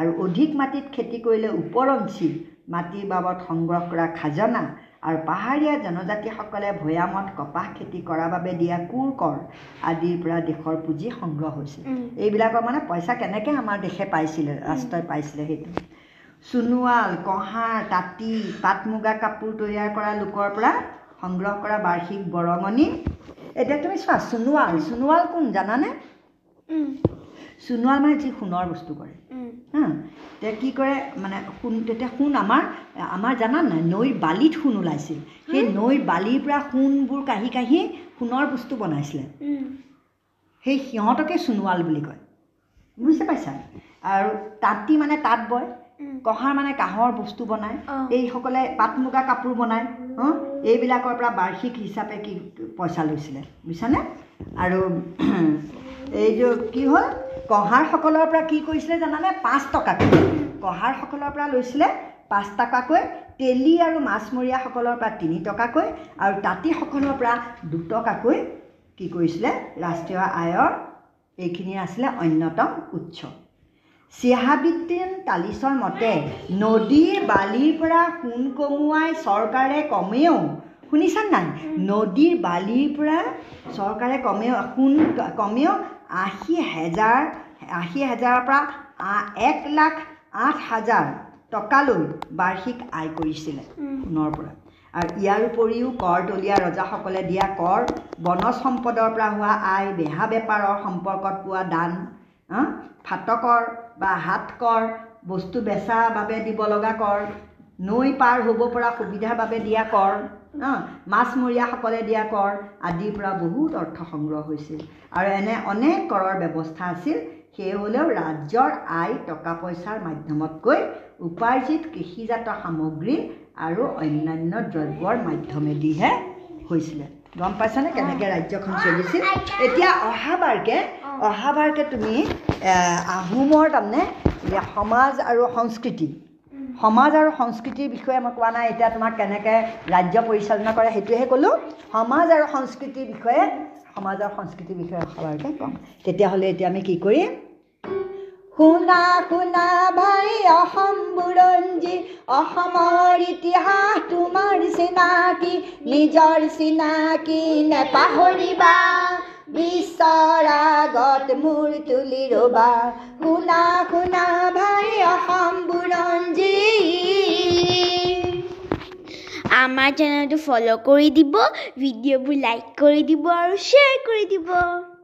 আৰু 0.00 0.10
অধিক 0.24 0.50
মাটিত 0.60 0.86
খেতি 0.94 1.18
কৰিলে 1.26 1.48
ওপৰঞ্চি 1.60 2.28
মাটিৰ 2.74 3.06
বাবদ 3.12 3.36
সংগ্ৰহ 3.48 3.82
কৰা 3.90 4.06
খাজনা 4.18 4.62
আৰু 5.06 5.18
পাহাৰীয়া 5.30 5.74
জনজাতিসকলে 5.84 6.68
ভৈয়ামত 6.82 7.26
কপাহ 7.38 7.66
খেতি 7.76 7.98
কৰাৰ 8.08 8.30
বাবে 8.34 8.52
দিয়া 8.60 8.76
কোৰ 8.92 9.08
কৰ 9.22 9.36
আদিৰ 9.90 10.16
পৰা 10.22 10.38
দেশৰ 10.50 10.76
পুঁজি 10.86 11.08
সংগ্ৰহ 11.20 11.52
হৈছিল। 11.58 11.84
এইবিলাকৰ 12.24 12.62
মানে 12.68 12.80
পইচা 12.90 13.14
কেনেকৈ 13.20 13.54
আমাৰ 13.62 13.78
দেশে 13.86 14.04
পাইছিলে 14.14 14.52
ৰাষ্ট্ৰই 14.70 15.02
পাইছিলে 15.10 15.46
সেইটো। 15.50 15.68
সোণোৱাল 16.48 17.10
কঁহাৰ 17.26 17.78
তাঁতী 17.92 18.32
পাট 18.62 18.78
মুগা 18.90 19.14
কাপোৰ 19.22 19.52
তৈয়াৰ 19.60 19.88
কৰা 19.96 20.10
লোকৰ 20.22 20.48
পৰা 20.56 20.72
সংগ্ৰহ 21.22 21.54
কৰা 21.62 21.76
বাৰ্ষিক 21.86 22.22
বৰঙণি। 22.34 22.86
এতিয়া 23.60 23.78
তুমি 23.84 23.96
চোৱা 24.02 24.16
সোণোৱাল 24.30 24.74
সোণোৱাল 24.88 25.22
কোন 25.32 25.44
জানানে? 25.56 25.88
সোণোৱাল 27.66 27.98
মানে 28.04 28.16
যি 28.22 28.28
সোণৰ 28.40 28.64
বস্তু 28.72 28.92
কৰে। 28.98 29.14
হা 29.74 29.84
তেতিয়া 30.40 30.52
কি 30.60 30.70
কৰে 30.78 30.94
মানে 31.22 31.36
সোণ 31.58 31.72
তেতিয়া 31.88 32.10
সোণ 32.18 32.32
আমাৰ 32.42 32.62
আমাৰ 33.10 33.34
জানা 33.42 33.62
নাই 33.70 33.82
নৈৰ 33.94 34.12
বালিত 34.24 34.52
সোণ 34.62 34.74
ওলাইছিল। 34.82 35.18
সেই 35.50 35.64
নৈৰ 35.78 35.98
বালিৰ 36.10 36.38
পৰা 36.44 36.58
সোণবোৰ 36.70 37.20
কাঢ়ি 37.30 37.50
কাঢ়ি 37.56 37.80
সোণৰ 38.18 38.44
বস্তু 38.52 38.72
বনাইছিলে। 38.82 39.24
সেই 40.64 40.78
সিহঁতকে 40.86 41.34
সোণোৱাল 41.46 41.82
বুলি 41.88 42.02
কয়। 42.06 42.20
বুজি 42.98 43.24
পাইছা? 43.28 43.52
আৰু 44.12 44.30
তাঁতী 44.60 44.94
মানে 45.02 45.16
তাঁত 45.26 45.40
বয়। 45.50 45.66
কঁহাৰ 46.26 46.52
মানে 46.58 46.72
কাঁহৰ 46.80 47.10
বস্তু 47.20 47.42
বনায়। 47.50 47.76
এইসকলে 48.16 48.62
পাট 48.78 48.92
মুগা 49.02 49.22
কাপোৰ 49.28 49.52
বনায়। 49.60 49.86
হঁ 50.18 50.32
এইবিলাকৰ 50.70 51.14
পৰা 51.18 51.30
বাৰ্ষিক 51.40 51.74
হিচাপে 51.84 52.16
কি 52.24 52.32
পইচা 52.78 53.02
লৈছিলে 53.08 53.42
বুজিছানে? 53.66 54.00
আৰু 54.64 54.80
এইটো 56.24 56.48
কি 56.74 56.82
হ'ল 56.90 57.04
কঁহাৰসকলৰ 57.52 58.26
পৰা 58.32 58.42
কি 58.50 58.58
কৰিছিলে 58.68 58.96
জানানে? 59.04 59.28
পাঁচ 59.46 59.62
টকাকৈ। 59.74 60.10
কঁহাৰসকলৰ 60.64 61.30
পৰা 61.34 61.46
লৈছিলে 61.54 61.88
পাঁচ 62.32 62.46
টকাকৈ 62.60 63.02
তেলী 63.40 63.74
আৰু 63.86 63.98
মাছমৰীয়াসকলৰ 64.08 64.96
পৰা 65.00 65.10
তিনি 65.20 65.36
টকাকৈ 65.48 65.86
আৰু 66.24 66.34
তাঁতীসকলৰ 66.46 67.14
পৰা 67.20 67.34
দুটকাকৈ 67.72 68.38
কি 68.98 69.06
কৰিছিলে? 69.14 69.50
ৰাষ্ট্ৰীয় 69.84 70.22
আয়ৰ 70.42 70.70
এইখিনি 71.38 71.74
আছিলে 71.84 72.08
অন্যতম 72.24 72.68
উৎস। 72.98 73.20
চিহাবিদ্দিন 74.14 75.10
তালিচৰ 75.24 75.74
মতে 75.78 76.10
নদীৰ 76.60 77.16
বালিৰ 77.28 77.72
পৰা 77.80 78.00
সোণ 78.14 78.44
কমোৱাই 78.58 79.10
চৰকাৰে 79.24 79.80
কমেও 79.90 80.36
শুনিছা 80.84 81.22
নাই 81.26 81.46
নদীৰ 81.88 82.38
বালিৰ 82.46 82.94
পৰা 82.96 83.18
চৰকাৰে 83.76 84.18
কমেও 84.26 84.62
সোণ 84.68 84.94
কমেও 85.40 85.72
আশী 86.22 86.56
হেজাৰ 86.70 87.20
আশী 87.80 88.00
হেজাৰৰ 88.04 88.42
পৰা 88.46 88.60
এক 89.48 89.68
লাখ 89.76 90.00
আঠ 90.42 90.56
হাজাৰ 90.68 91.06
টকালৈ 91.52 92.02
বাৰ্ষিক 92.38 92.78
আয় 92.92 93.10
কৰিছিলে 93.18 93.62
সোণৰ 93.70 94.30
পৰা 94.36 94.52
আৰু 94.94 95.08
ইয়াৰ 95.20 95.40
উপৰিও 95.50 95.88
কৰতলীয়া 96.00 96.56
ৰজাসকলে 96.58 97.22
দিয়া 97.30 97.46
কৰ 97.58 97.80
বনজ 98.24 98.54
সম্পদৰ 98.62 99.10
পৰা 99.14 99.28
হোৱা 99.34 99.52
আয় 99.72 99.90
বেহা 99.98 100.30
বেপাৰৰ 100.32 100.78
সম্পৰ্কত 100.84 101.36
পোৱা 101.44 101.62
দান? 101.72 101.90
ফাটকৰ 103.06 103.62
বা 103.98 104.12
হাতকৰ 104.26 104.82
বস্তু 105.28 105.60
বেচাৰ 105.68 106.06
বাবে 106.16 106.36
দিব 106.46 106.60
লগা 106.72 106.92
কৰ 107.02 107.20
নৈ 107.84 108.12
পাৰ 108.20 108.42
হ'ব 108.46 108.60
পৰা 108.74 108.90
সুবিধাৰ 108.98 109.34
বাবে 109.38 109.58
দিয়া 109.60 109.84
কৰ? 109.94 110.12
মাছমৰীয়াসকলে 111.12 112.00
দিয়া 112.02 112.22
কৰ 112.30 112.52
আদিৰ 112.88 113.10
পৰা 113.16 113.32
বহুত 113.40 113.80
অৰ্থ 113.80 114.06
সংগ্ৰহ 114.12 114.42
হৈছিল 114.48 114.80
আৰু 115.18 115.28
এনে 115.40 115.56
অনেক 115.72 115.98
কৰৰ 116.12 116.36
ব্যৱস্থা 116.42 116.84
আছিল 116.92 117.18
সেয়ে 117.56 117.74
হ'লেও 117.74 118.06
ৰাজ্যৰ 118.12 118.72
আয় 119.00 119.14
টকা 119.26 119.52
পইচাৰ 119.62 119.98
মাধ্যমতকৈ 120.06 120.80
উপাৰ্জিত 121.28 121.82
কৃষিজাত 121.94 122.56
সামগ্ৰী 122.62 123.16
আৰু 123.66 123.82
অন্যান্য 124.02 124.52
দ্ৰব্যৰ 124.72 125.16
মাধ্যমেদিহে 125.28 126.10
হৈছিলে 126.68 127.06
গম 127.40 127.52
পাইছানে 127.60 127.90
কেনেকৈ 127.96 128.28
ৰাজ্যখন 128.34 128.74
চলিছিল 128.84 129.22
এতিয়া 129.66 129.90
অহাবাৰকে 130.10 130.76
অহাবাৰকে 131.30 131.82
তুমি 131.92 132.14
আহোমৰ 133.16 133.66
তাৰমানে 133.74 134.02
সমাজ 134.74 135.14
আৰু 135.30 135.42
সংস্কৃতি। 135.58 136.08
সমাজ 136.82 137.10
আৰু 137.20 137.30
সংস্কৃতিৰ 137.40 137.88
বিষয়ে 137.96 138.20
মই 138.24 138.32
কোৱা 138.38 138.50
নাই 138.56 138.64
এতিয়া 138.72 138.88
তোমাক 138.94 139.12
কেনেকৈ 139.20 139.58
ৰাজ্য 139.94 140.16
পৰিচালনা 140.28 140.72
কৰে 140.78 140.90
সেইটোহে 140.96 141.26
ক'লোঁ। 141.32 141.54
সমাজ 141.94 142.26
আৰু 142.36 142.46
সংস্কৃতিৰ 142.56 143.06
বিষয়ে 143.12 143.42
সমাজ 143.94 144.16
আৰু 144.24 144.32
সংস্কৃতিৰ 144.38 144.76
বিষয়ে 144.82 145.02
অহাবাৰকে 145.06 145.50
ক'ম। 145.58 145.72
তেতিয়াহ'লে 146.04 146.46
এতিয়া 146.52 146.68
আমি 146.72 146.82
কি 146.88 146.94
কৰিম? 147.06 147.30
শুনা 148.56 149.00
শুনা 149.28 149.64
ভাই 149.96 150.28
অসম 150.52 151.00
বুৰঞ্জী 151.16 151.96
অসমৰ 152.36 153.24
ইতিহাস 153.24 153.98
তোমাৰ 154.10 154.62
চিনাকি 154.76 155.54
নিজৰ 155.86 156.46
চিনাকি 156.54 157.42
নেপাহৰিবা 157.72 158.72
বিশ্বৰ 159.56 160.48
আগত 160.54 161.38
মূৰ 161.42 161.76
তুলি 161.88 162.24
ৰবা 162.32 162.72
শুনা 163.20 163.60
শুনা 163.92 164.24
ভাই 164.56 164.88
অসম 165.12 165.62
বুৰঞ্জী 165.68 166.56
আমাৰ 169.60 169.90
চেনেলটো 169.98 170.42
ফ'ল' 170.46 170.74
কৰি 170.88 171.14
দিব 171.16 171.40
ভিডিঅ'বোৰ 171.78 172.36
লাইক 172.42 172.76
কৰি 172.78 173.08
দিব 173.08 173.32
আৰু 173.36 173.64
শ্বেয়াৰ 173.64 173.96
কৰি 174.06 174.24
দিব। 174.32 174.95